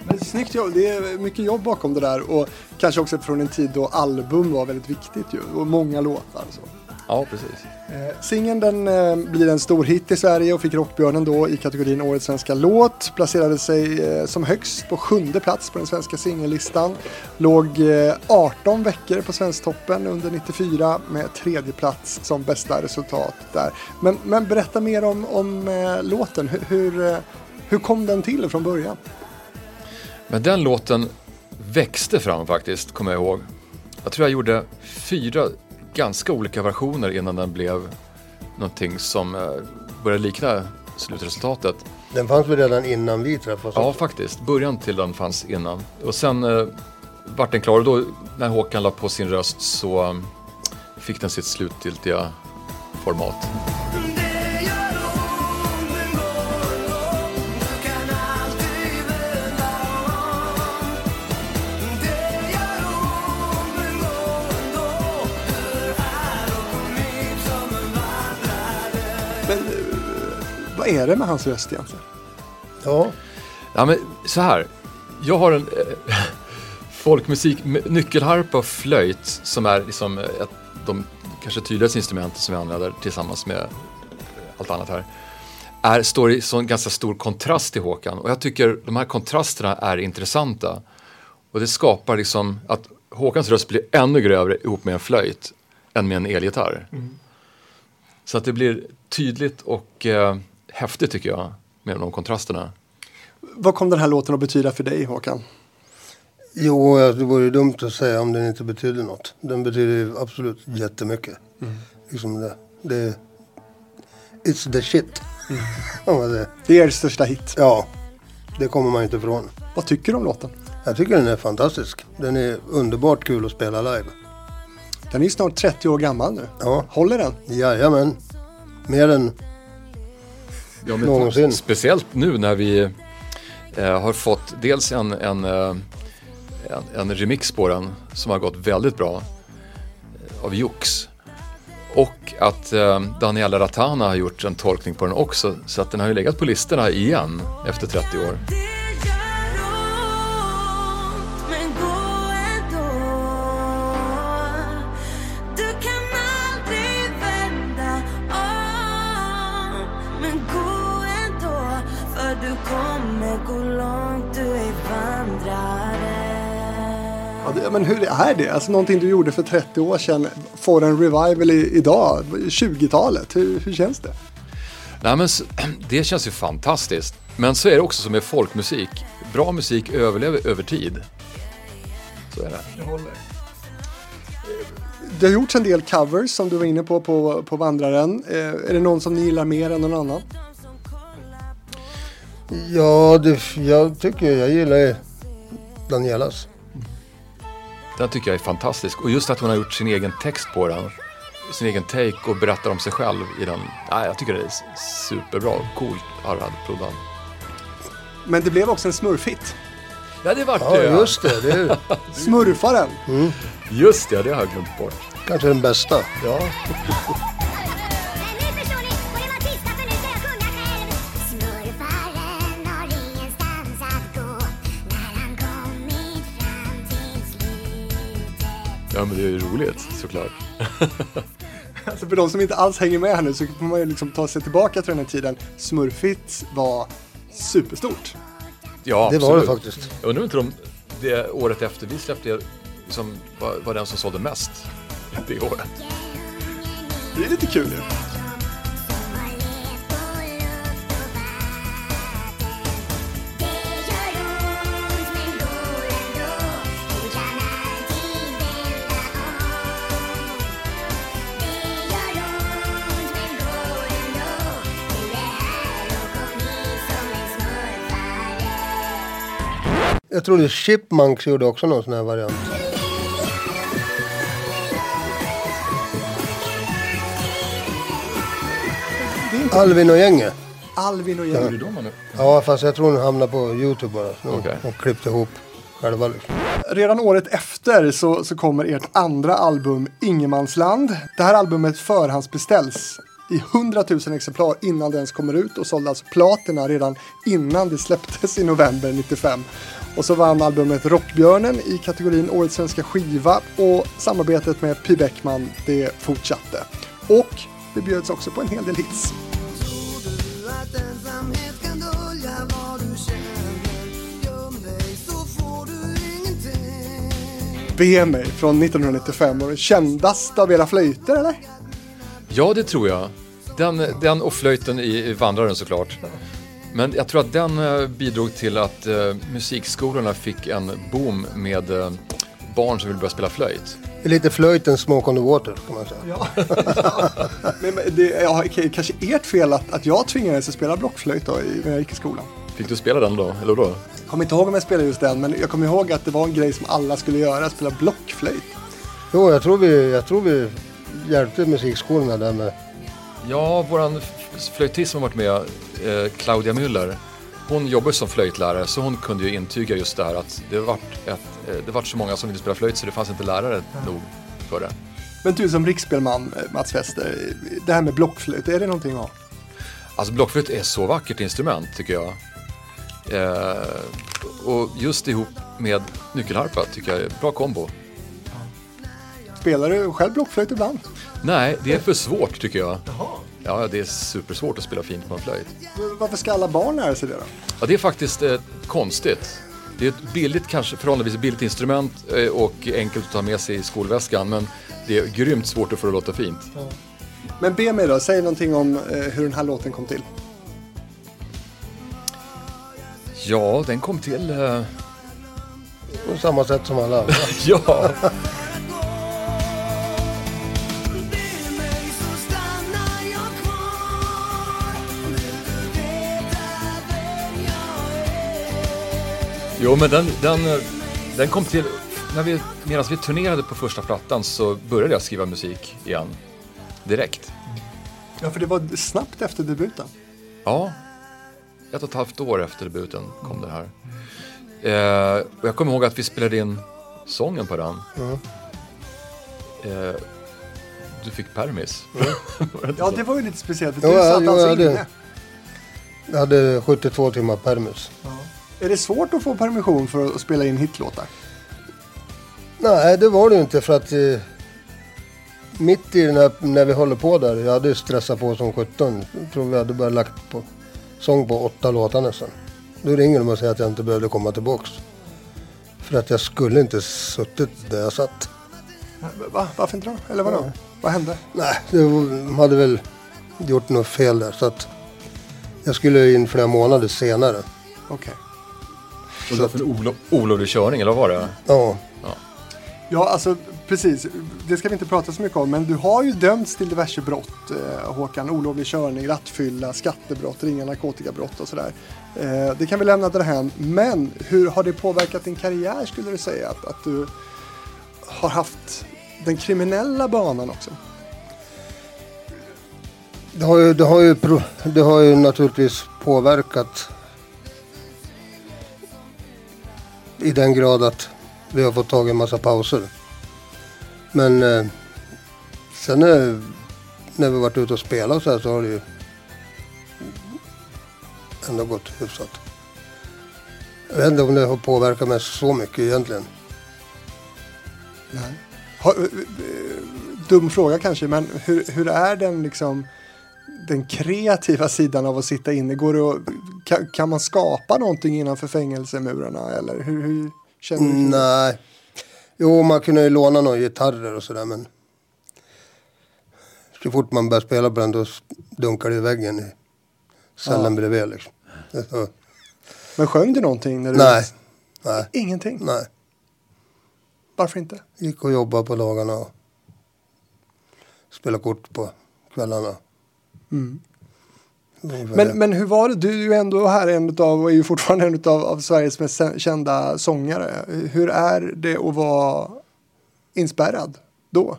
[0.04, 3.48] Men snyggt jobb, det är mycket jobb bakom det där och kanske också från en
[3.48, 6.44] tid då album var väldigt viktigt ju och många låtar.
[6.48, 6.79] och Så.
[7.10, 7.64] Ja, precis.
[7.88, 11.56] Eh, Singeln den eh, blir en stor hit i Sverige och fick Rockbjörnen då i
[11.56, 13.12] kategorin Årets svenska låt.
[13.16, 16.94] Placerade sig eh, som högst på sjunde plats på den svenska singellistan.
[17.38, 23.70] Låg eh, 18 veckor på Svensktoppen under 94 med tredje plats som bästa resultat där.
[24.02, 26.48] Men, men berätta mer om, om eh, låten.
[26.48, 27.16] Hur, hur, eh,
[27.68, 28.96] hur kom den till från början?
[30.28, 31.08] Men den låten
[31.72, 33.40] växte fram faktiskt, kommer jag ihåg.
[34.02, 35.48] Jag tror jag gjorde fyra
[35.94, 37.88] ganska olika versioner innan den blev
[38.56, 39.50] någonting som eh,
[40.04, 40.62] började likna
[40.96, 41.76] slutresultatet.
[42.14, 43.76] Den fanns väl redan innan vi träffades?
[43.76, 44.40] Ja, faktiskt.
[44.40, 45.82] Början till den fanns innan.
[46.04, 46.66] Och sen eh,
[47.36, 48.04] vart den klar och då
[48.38, 50.14] när Håkan la på sin röst så eh,
[50.98, 52.28] fick den sitt slutgiltiga
[53.04, 53.48] format.
[70.96, 72.02] Är det med hans röst egentligen?
[72.84, 73.10] ja.
[73.72, 74.66] Ja, men så här.
[75.22, 75.66] Jag har en
[76.08, 76.16] eh,
[76.92, 80.50] folkmusik, nyckelharpa och flöjt som är liksom eh, ett,
[80.86, 81.04] de
[81.42, 83.64] kanske tydligaste instrumenten som vi använder tillsammans med eh,
[84.58, 85.04] allt annat här.
[85.82, 89.74] Är, står i sån ganska stor kontrast till Håkan och jag tycker de här kontrasterna
[89.74, 90.82] är intressanta.
[91.52, 95.52] Och det skapar liksom att Håkans röst blir ännu grövre ihop med en flöjt
[95.94, 96.86] än med en elgitarr.
[98.24, 100.36] Så att det blir tydligt och eh,
[100.72, 101.52] häftigt tycker jag
[101.82, 102.72] med de kontrasterna.
[103.40, 105.42] Vad kom den här låten att betyda för dig Håkan?
[106.54, 109.34] Jo, ja, det vore ju dumt att säga om den inte betyder något.
[109.40, 111.38] Den betyder ju absolut jättemycket.
[112.08, 113.18] Liksom det, det,
[114.44, 115.20] it's the shit.
[116.06, 116.48] Man säger.
[116.66, 117.54] Det är er största hit.
[117.56, 117.86] ja,
[118.58, 119.50] det kommer man inte ifrån.
[119.74, 120.50] Vad tycker du om låten?
[120.84, 122.04] Jag tycker den är fantastisk.
[122.16, 124.06] Den är underbart kul att spela live.
[125.12, 126.46] Den är snart 30 år gammal nu.
[126.60, 126.84] Ja.
[126.88, 127.32] Håller den?
[127.46, 128.16] Jajamän.
[128.86, 129.32] Mer än...
[130.86, 131.52] Ja, Någonsin.
[131.52, 132.88] Speciellt nu när vi
[133.76, 135.76] eh, har fått dels en, en, eh,
[136.70, 139.22] en, en remix på den som har gått väldigt bra
[140.38, 141.08] eh, av Jux.
[141.94, 145.56] Och att eh, Daniela Ratana har gjort en tolkning på den också.
[145.66, 148.38] Så att den har ju legat på listorna igen efter 30 år.
[167.70, 168.48] Ja, men hur är det?
[168.48, 173.36] Alltså någonting du gjorde för 30 år sedan får en revival i, idag, 20-talet.
[173.36, 174.12] Hur, hur känns det?
[175.02, 175.28] Nej, men
[175.88, 177.14] det känns ju fantastiskt.
[177.36, 178.88] Men så är det också som med folkmusik.
[179.32, 181.00] Bra musik överlever över tid.
[182.34, 182.60] Så är det.
[185.20, 188.24] Det har gjorts en del covers som du var inne på på, på Vandraren.
[188.28, 190.22] Eh, är det någon som ni gillar mer än någon annan?
[192.68, 194.96] Ja, det, jag tycker jag gillar
[195.88, 196.49] Danielas.
[198.00, 199.00] Den tycker jag är fantastisk.
[199.00, 200.90] Och just att hon har gjort sin egen text på den.
[201.52, 203.60] Sin egen take och berättar om sig själv i den.
[203.90, 204.50] Nej, jag tycker det är
[205.08, 205.52] superbra.
[205.78, 206.92] Coolt Arad Proddan.
[208.24, 209.54] Men det blev också en smurfhit.
[210.24, 210.84] Ja, det vart Ja, det.
[210.84, 211.40] just det.
[211.40, 211.76] Det är
[212.12, 212.88] Smurfaren.
[213.70, 214.94] Just det, det har jag glömt bort.
[215.26, 215.96] kanske den bästa.
[216.24, 216.38] Ja.
[229.00, 230.32] Ja, men det är ju roligt såklart.
[231.84, 234.10] Alltså för de som inte alls hänger med här nu så får man ju liksom
[234.10, 235.36] ta sig tillbaka till den här tiden.
[235.56, 236.86] Smurfhits var
[237.32, 238.14] superstort.
[238.84, 239.62] Ja, Det var det absolut.
[239.64, 239.90] faktiskt.
[240.00, 240.52] Jag undrar inte om
[241.00, 242.38] det året efter vi släppte
[242.84, 244.50] liksom, var, var den som sålde mest
[245.26, 245.68] det året.
[247.16, 248.09] Det är lite kul ju.
[270.12, 272.32] Jag tror det Chipmunks gjorde också någon sån här variant.
[279.52, 280.34] Alvin och gänget.
[280.74, 281.60] Alvin och gänget.
[281.60, 281.90] nu?
[282.16, 284.12] Ja, fast jag tror den hamnade på Youtube bara.
[284.22, 284.56] Så Okej.
[284.62, 285.28] De klippte ihop
[285.80, 286.34] själva liksom.
[286.70, 290.96] Redan året efter så, så kommer ert andra album Ingenmansland.
[291.16, 295.88] Det här albumet förhandsbeställs i 100 000 exemplar innan det ens kommer ut och sålde
[295.88, 296.96] alltså platina redan
[297.26, 299.44] innan det släpptes i november 95.
[299.96, 305.48] Och så vann albumet Rockbjörnen i kategorin Årets svenska skiva och samarbetet med Pi Bäckman
[305.66, 306.64] det fortsatte.
[307.08, 307.40] Och
[307.74, 309.12] det bjöds också på en hel del hits.
[317.76, 321.34] Be mig från 1995 och den kändaste av era flöjter eller?
[322.28, 323.08] Ja, det tror jag.
[323.56, 325.98] Den, den och flöjten i Vandraren såklart.
[326.72, 331.70] Men jag tror att den eh, bidrog till att eh, musikskolorna fick en boom med
[331.70, 331.92] eh,
[332.56, 333.78] barn som vill börja spela flöjt.
[334.02, 336.16] Det är lite flöjten Smoke on the Water kan man säga.
[337.62, 341.26] Men, men det är ja, kanske ert fel att, att jag tvingades att spela blockflöjt
[341.26, 342.24] då i, när jag gick i skolan.
[342.56, 343.34] Fick du spela den då?
[343.42, 343.62] Eller då?
[344.00, 346.10] Jag kommer inte ihåg om jag spelade just den, men jag kommer ihåg att det
[346.10, 348.42] var en grej som alla skulle göra, spela blockflöjt.
[349.12, 350.48] Jo, jag tror vi, jag tror vi
[351.08, 352.52] hjälpte musikskolorna där med.
[353.28, 354.00] Ja, våran
[354.56, 356.96] flöjtist som har varit med, eh, Claudia Müller,
[357.48, 361.06] hon jobbar som flöjtlärare så hon kunde ju intyga just det här att det vart,
[361.06, 363.62] ett, eh, det vart så många som ville spela flöjt så det fanns inte lärare
[363.86, 364.00] nog
[364.50, 364.70] för det.
[365.24, 367.34] Men du som riksspelman, eh, Mats Wester,
[367.66, 369.10] det här med blockflöjt, är det någonting att ha?
[369.96, 372.12] Alltså blockflöjt är så vackert instrument tycker jag.
[373.12, 373.66] Eh,
[374.44, 377.68] och just ihop med nyckelharpa tycker jag är bra kombo.
[379.40, 380.78] Spelar du själv blockflöjt ibland?
[381.22, 382.78] Nej, det är för svårt tycker jag.
[383.44, 385.46] Ja, det är supersvårt att spela fint på en flöjt.
[385.98, 387.20] Varför ska alla barn lära sig det då?
[387.60, 389.38] Ja, det är faktiskt eh, konstigt.
[389.78, 393.56] Det är ett billigt, kanske förhållandevis billigt instrument eh, och enkelt att ta med sig
[393.56, 394.48] i skolväskan men
[394.86, 396.38] det är grymt svårt att få det att låta fint.
[397.40, 400.02] Men be mig då, säg någonting om eh, hur den här låten kom till.
[403.26, 404.30] Ja, den kom till...
[404.30, 404.62] Eh,
[406.12, 407.14] På samma sätt som alla andra.
[407.44, 407.90] ja,
[419.60, 420.40] jo men den, den,
[421.16, 421.64] den kom till...
[422.14, 426.06] När vi, medan vi turnerade på första plattan så började jag skriva musik igen.
[426.84, 427.32] Direkt.
[428.20, 429.86] Ja, för det var snabbt efter debuten.
[430.44, 430.72] Ja,
[431.72, 433.68] ett och ett halvt år efter debuten kom det här.
[434.62, 436.58] Eh, och jag kommer ihåg att vi spelade in
[437.06, 437.74] sången på den.
[439.64, 439.94] Eh,
[441.04, 441.84] du fick permis.
[442.78, 444.86] Ja, det var ju lite speciellt, för du ja, satt jo, alltså ja, det- inne.
[446.12, 447.90] Jag hade 72 timmar permis.
[448.60, 451.04] Är det svårt att få permission för att spela in hitlåtar?
[452.58, 454.20] Nej, det var det ju inte för att eh,
[455.58, 459.04] mitt i den här, när vi håller på där, jag hade stressat på som 17.
[459.20, 460.42] Jag tror vi hade bara lagt på
[460.98, 462.28] sång på åtta låtar nästan.
[462.82, 464.70] Då ringer de och säger att jag inte behövde komma tillbaks.
[465.78, 468.28] För att jag skulle inte suttit där jag satt.
[469.32, 469.48] Va?
[469.56, 470.12] Varför inte då?
[470.12, 470.52] Eller vadå?
[470.80, 471.18] Vad hände?
[471.32, 472.80] Nej, de hade väl
[473.38, 474.68] gjort något fel där så att
[475.64, 477.36] jag skulle in flera månader senare.
[477.88, 478.14] Okej.
[479.30, 481.28] Och det var för en olo- olovlig körning, eller vad var det?
[481.46, 481.76] Ja,
[482.92, 483.36] Ja, alltså
[483.68, 484.06] precis.
[484.48, 487.00] Det ska vi inte prata så mycket om, men du har ju dömts till diverse
[487.00, 488.30] brott, eh, Håkan.
[488.30, 491.72] Olovlig körning, rattfylla, skattebrott, ringa narkotikabrott och sådär.
[492.16, 493.50] Eh, det kan vi lämna därhän.
[493.56, 496.48] Men hur har det påverkat din karriär skulle du säga?
[496.50, 497.06] Att, att du
[498.06, 498.84] har haft
[499.24, 500.70] den kriminella banan också?
[503.32, 504.16] det har ju, det har ju,
[504.64, 506.88] det har ju naturligtvis påverkat
[510.22, 511.08] i den grad att
[511.52, 512.82] vi har fått tag i en massa pauser.
[514.12, 514.66] Men eh,
[515.74, 516.38] sen eh,
[517.16, 518.80] när vi varit ute och spelat så här så har det ju
[521.48, 522.30] ändå gått hyfsat.
[523.88, 526.24] Jag vet inte om det har påverkat mig så mycket egentligen.
[528.10, 528.34] Nej.
[528.80, 529.82] Har, eh, eh,
[530.28, 532.86] dum fråga kanske, men hur, hur är den liksom
[533.68, 535.74] den kreativa sidan av att sitta inne?
[535.74, 540.92] Går det att, kan, kan man skapa någonting innanför fängelsemurarna eller hur, hur känner du?
[540.92, 541.18] det?
[541.18, 541.58] Nej.
[542.36, 544.68] Jo, man kunde ju låna några gitarrer och sådär men
[546.82, 548.04] så fort man börjar spela på den då
[548.50, 549.52] dunkar det i väggen i
[550.36, 551.32] cellen bredvid liksom.
[551.90, 552.06] Så,
[552.96, 553.82] Men sjöng du någonting?
[553.82, 554.24] När du nej,
[554.82, 555.58] nej, Ingenting?
[555.62, 555.86] nej.
[557.36, 557.80] Varför inte?
[557.98, 559.30] Gick och jobbade på dagarna och
[561.10, 561.90] spelade kort på
[562.34, 562.74] kvällarna.
[563.52, 563.80] Mm.
[565.14, 565.94] Men, men hur var det?
[565.94, 568.98] Du är ju ändå här en av, och är ju fortfarande en av, av Sveriges
[569.00, 570.64] mest kända sångare.
[570.92, 572.50] Hur är det att vara
[573.34, 573.98] inspärrad
[574.30, 574.58] då?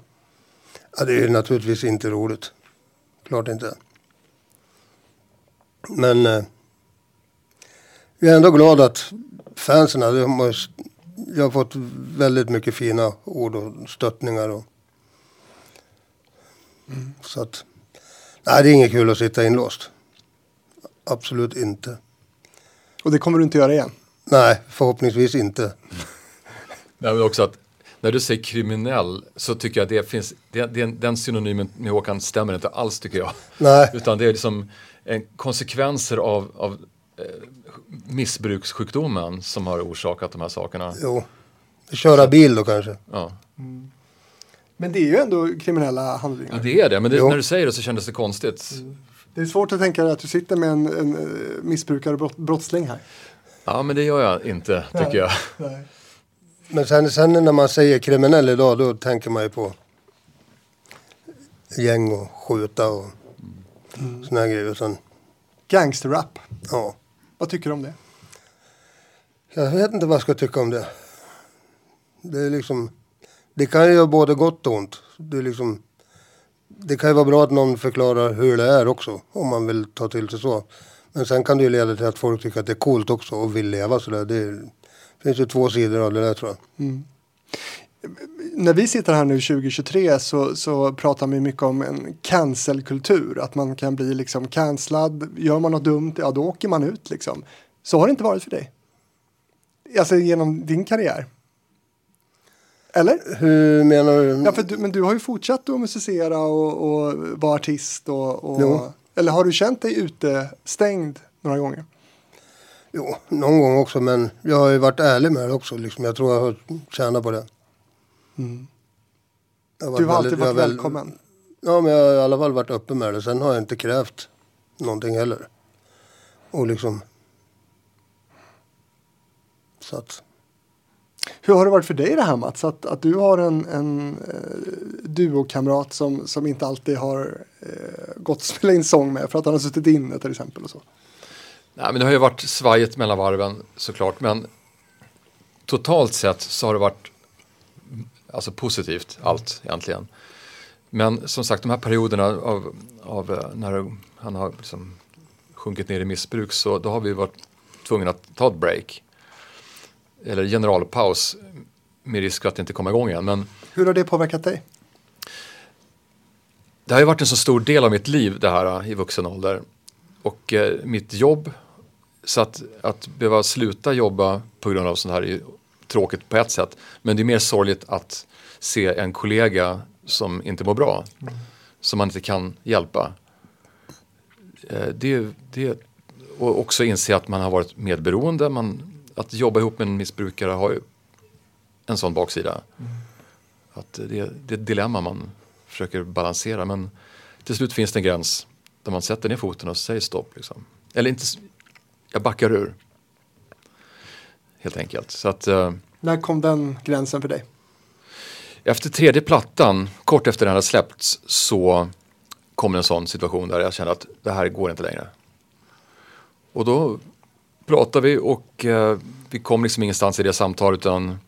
[0.98, 2.52] Ja, det är naturligtvis inte roligt.
[3.24, 3.76] Klart inte.
[5.90, 6.44] Men eh,
[8.20, 9.14] jag är ändå glad att
[9.56, 10.14] fansen, har,
[11.36, 11.76] jag har fått
[12.18, 14.50] väldigt mycket fina ord och stöttningar.
[14.50, 14.64] Och,
[17.22, 17.66] Så att,
[18.44, 19.90] nej det är inget kul att sitta inlåst.
[21.04, 21.98] Absolut inte.
[23.04, 23.92] Och det kommer du inte göra igen?
[24.24, 25.62] Nej, förhoppningsvis inte.
[26.98, 27.58] Nej, men också att
[28.02, 32.22] när du säger kriminell så tycker jag det finns, det, det, den synonymen med Håkan
[32.22, 33.32] stämmer inte alls tycker jag.
[33.58, 34.72] Nej, Utan det är liksom
[35.04, 36.78] en konsekvenser av, av
[37.18, 37.26] eh,
[38.08, 40.94] missbrukssjukdomen som har orsakat de här sakerna.
[41.02, 41.24] jo.
[41.92, 42.98] Köra bil då kanske.
[43.12, 43.32] Ja.
[44.82, 46.60] Men det är ju ändå kriminella Ja, handlingar.
[46.64, 48.72] det är det, men det, när du säger det så kändes det konstigt.
[49.34, 52.20] Det är svårt att tänka dig att du sitter med en, en eh, missbrukare och
[52.20, 53.00] brott, brottsling här.
[53.66, 55.32] Ja, men det gör jag inte, tycker jag.
[55.58, 55.82] Nej.
[56.68, 59.74] Men sen, sen när man säger kriminell idag då tänker man ju på
[61.78, 63.06] gäng och skjuta och
[63.98, 64.24] Mm.
[64.24, 64.74] såna här grejer.
[64.74, 64.98] Sen,
[65.68, 66.40] Gangsterrap.
[66.72, 66.96] ja.
[67.38, 67.94] Vad tycker du om det?
[69.54, 70.86] Jag vet inte vad jag ska tycka om det.
[72.22, 72.92] Det är liksom,
[73.54, 74.98] det kan ju göra både gott och ont.
[75.18, 75.82] Det, är liksom,
[76.68, 79.86] det kan ju vara bra att någon förklarar hur det är också, om man vill
[79.94, 80.64] ta till sig så.
[81.14, 83.36] Men sen kan det ju leda till att folk tycker att det är coolt också
[83.36, 84.26] och vill leva sådär.
[84.26, 84.70] Det
[85.24, 86.86] finns ju två sidor av det där tror jag.
[86.86, 87.04] Mm.
[88.54, 93.40] När vi sitter här nu 2023 så, så pratar vi mycket om en cancelkultur.
[93.40, 95.30] Att man kan bli liksom cancellad.
[95.38, 97.44] Gör man något dumt, ja då åker man ut liksom.
[97.84, 98.72] Så har det inte varit för dig.
[100.00, 101.26] Alltså genom din karriär.
[102.94, 103.36] Eller?
[103.36, 104.44] Hur menar du?
[104.46, 108.10] Ja, för du, men du har ju fortsatt att musicera och, och vara artist.
[108.10, 111.86] Och, och, eller har du känt dig utestängd några gånger?
[112.92, 115.78] Jo, någon gång också men jag har ju varit ärlig med det också.
[115.78, 116.04] Liksom.
[116.06, 116.56] Jag tror jag har
[116.92, 117.46] tjänat på det.
[118.38, 118.68] Mm.
[119.80, 121.18] Du har alltid väldigt- varit väl- välkommen.
[121.62, 123.22] Ja, men jag har i alla fall varit öppen med det.
[123.22, 124.30] Sen har jag inte krävt
[124.78, 125.48] någonting heller.
[126.52, 127.02] Och liksom...
[129.80, 130.24] Så att...
[131.42, 132.64] Hur har det varit för dig det här Mats?
[132.64, 137.68] Att, att du har en, en eh, duokamrat som, som inte alltid har eh,
[138.16, 140.64] gått att spela in sång med för att han har suttit inne till exempel.
[140.64, 140.82] Och så.
[141.74, 144.48] Nej, men det har ju varit svajet mellan varven såklart, men
[145.66, 147.12] totalt sett så har det varit
[148.34, 150.08] alltså positivt allt egentligen.
[150.90, 154.94] Men som sagt, de här perioderna av, av eh, när han har liksom
[155.54, 157.48] sjunkit ner i missbruk så då har vi varit
[157.88, 159.04] tvungna att ta ett break.
[160.26, 161.36] Eller generalpaus
[162.04, 163.26] med risk att inte komma igång igen.
[163.26, 164.62] Men Hur har det påverkat dig?
[166.92, 169.26] det har ju varit en så stor del av mitt liv det här i vuxen
[169.26, 169.62] ålder.
[170.22, 171.52] Och eh, mitt jobb,
[172.24, 175.40] så att, att behöva sluta jobba på grund av sånt här är
[175.88, 176.78] tråkigt på ett sätt.
[177.02, 178.28] Men det är mer sorgligt att
[178.60, 181.04] se en kollega som inte mår bra.
[181.82, 183.14] Som man inte kan hjälpa.
[184.70, 185.80] Eh, det, det,
[186.40, 188.50] och också inse att man har varit medberoende.
[188.50, 190.80] Man, att jobba ihop med en missbrukare har ju
[191.86, 192.62] en sån baksida.
[193.74, 194.06] Att det,
[194.48, 195.32] det är ett dilemma man
[195.68, 196.66] försöker balansera.
[196.66, 196.92] Men
[197.44, 198.48] till slut finns det en gräns
[198.84, 200.36] där man sätter ner foten och säger stopp.
[200.36, 200.66] Liksom.
[200.94, 201.26] Eller inte,
[202.12, 202.74] jag backar ur.
[204.60, 205.12] Helt enkelt.
[205.12, 207.46] Så att eh, När kom den gränsen för dig?
[208.64, 211.90] efter tredje plattan, kort efter den hade släppts, så
[212.56, 215.08] kom en sån situation där jag kände att det här går inte längre.
[216.54, 217.00] Och då
[217.72, 218.98] pratade vi och eh,
[219.30, 221.20] vi kom liksom ingenstans i det samtalet utan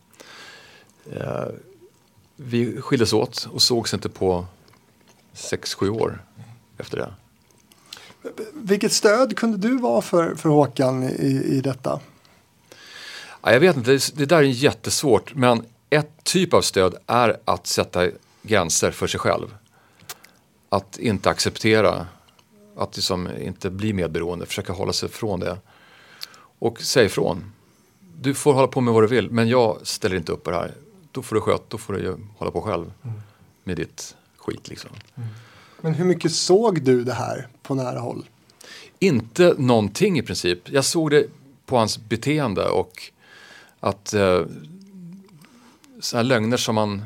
[1.12, 1.46] eh,
[2.36, 4.46] vi skildes åt och sågs inte på
[5.32, 6.22] sex sju år
[6.78, 7.14] efter det.
[8.52, 12.00] Vilket stöd kunde du vara för, för Håkan i, i detta?
[13.42, 15.34] Ja, jag vet inte, det, det där är jättesvårt.
[15.34, 18.08] Men ett typ av stöd är att sätta
[18.42, 19.54] gränser för sig själv.
[20.68, 22.06] Att inte acceptera,
[22.76, 25.58] att liksom inte bli medberoende, försöka hålla sig från det.
[26.58, 27.52] Och säga ifrån.
[28.20, 30.56] Du får hålla på med vad du vill, men jag ställer inte upp på det
[30.56, 30.74] här.
[31.12, 32.92] Då får du sköta, då får du ju hålla på själv
[33.64, 34.90] med ditt skit liksom.
[35.80, 38.28] Men hur mycket såg du det här på nära håll?
[38.98, 40.58] Inte någonting i princip.
[40.70, 41.26] Jag såg det
[41.66, 43.10] på hans beteende och
[43.80, 44.42] att eh,
[46.00, 47.04] sådana lögner som man...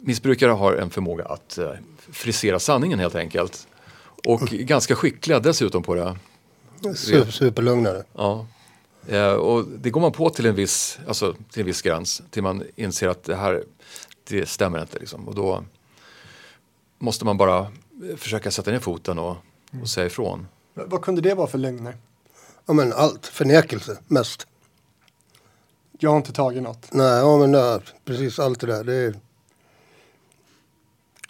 [0.00, 1.70] Missbrukare har en förmåga att eh,
[2.10, 3.68] frisera sanningen helt enkelt.
[4.24, 6.16] Och ganska skickliga dessutom på det.
[6.94, 8.04] Super, superlugnare.
[8.12, 8.46] Ja.
[9.08, 12.22] Eh, och det går man på till en viss, alltså, till en viss gräns.
[12.30, 13.64] Till man inser att det här,
[14.24, 14.98] det stämmer inte.
[14.98, 15.28] Liksom.
[15.28, 15.64] Och då
[16.98, 17.66] måste man bara
[18.16, 19.36] försöka sätta ner foten och
[19.82, 20.46] och säga ifrån.
[20.74, 21.96] Vad kunde det vara för lögner?
[22.66, 24.46] Ja men allt, förnekelse mest.
[25.98, 26.92] Jag har inte tagit något.
[26.92, 28.84] Nej, ja men ja, precis allt det där.
[28.84, 29.14] Det är...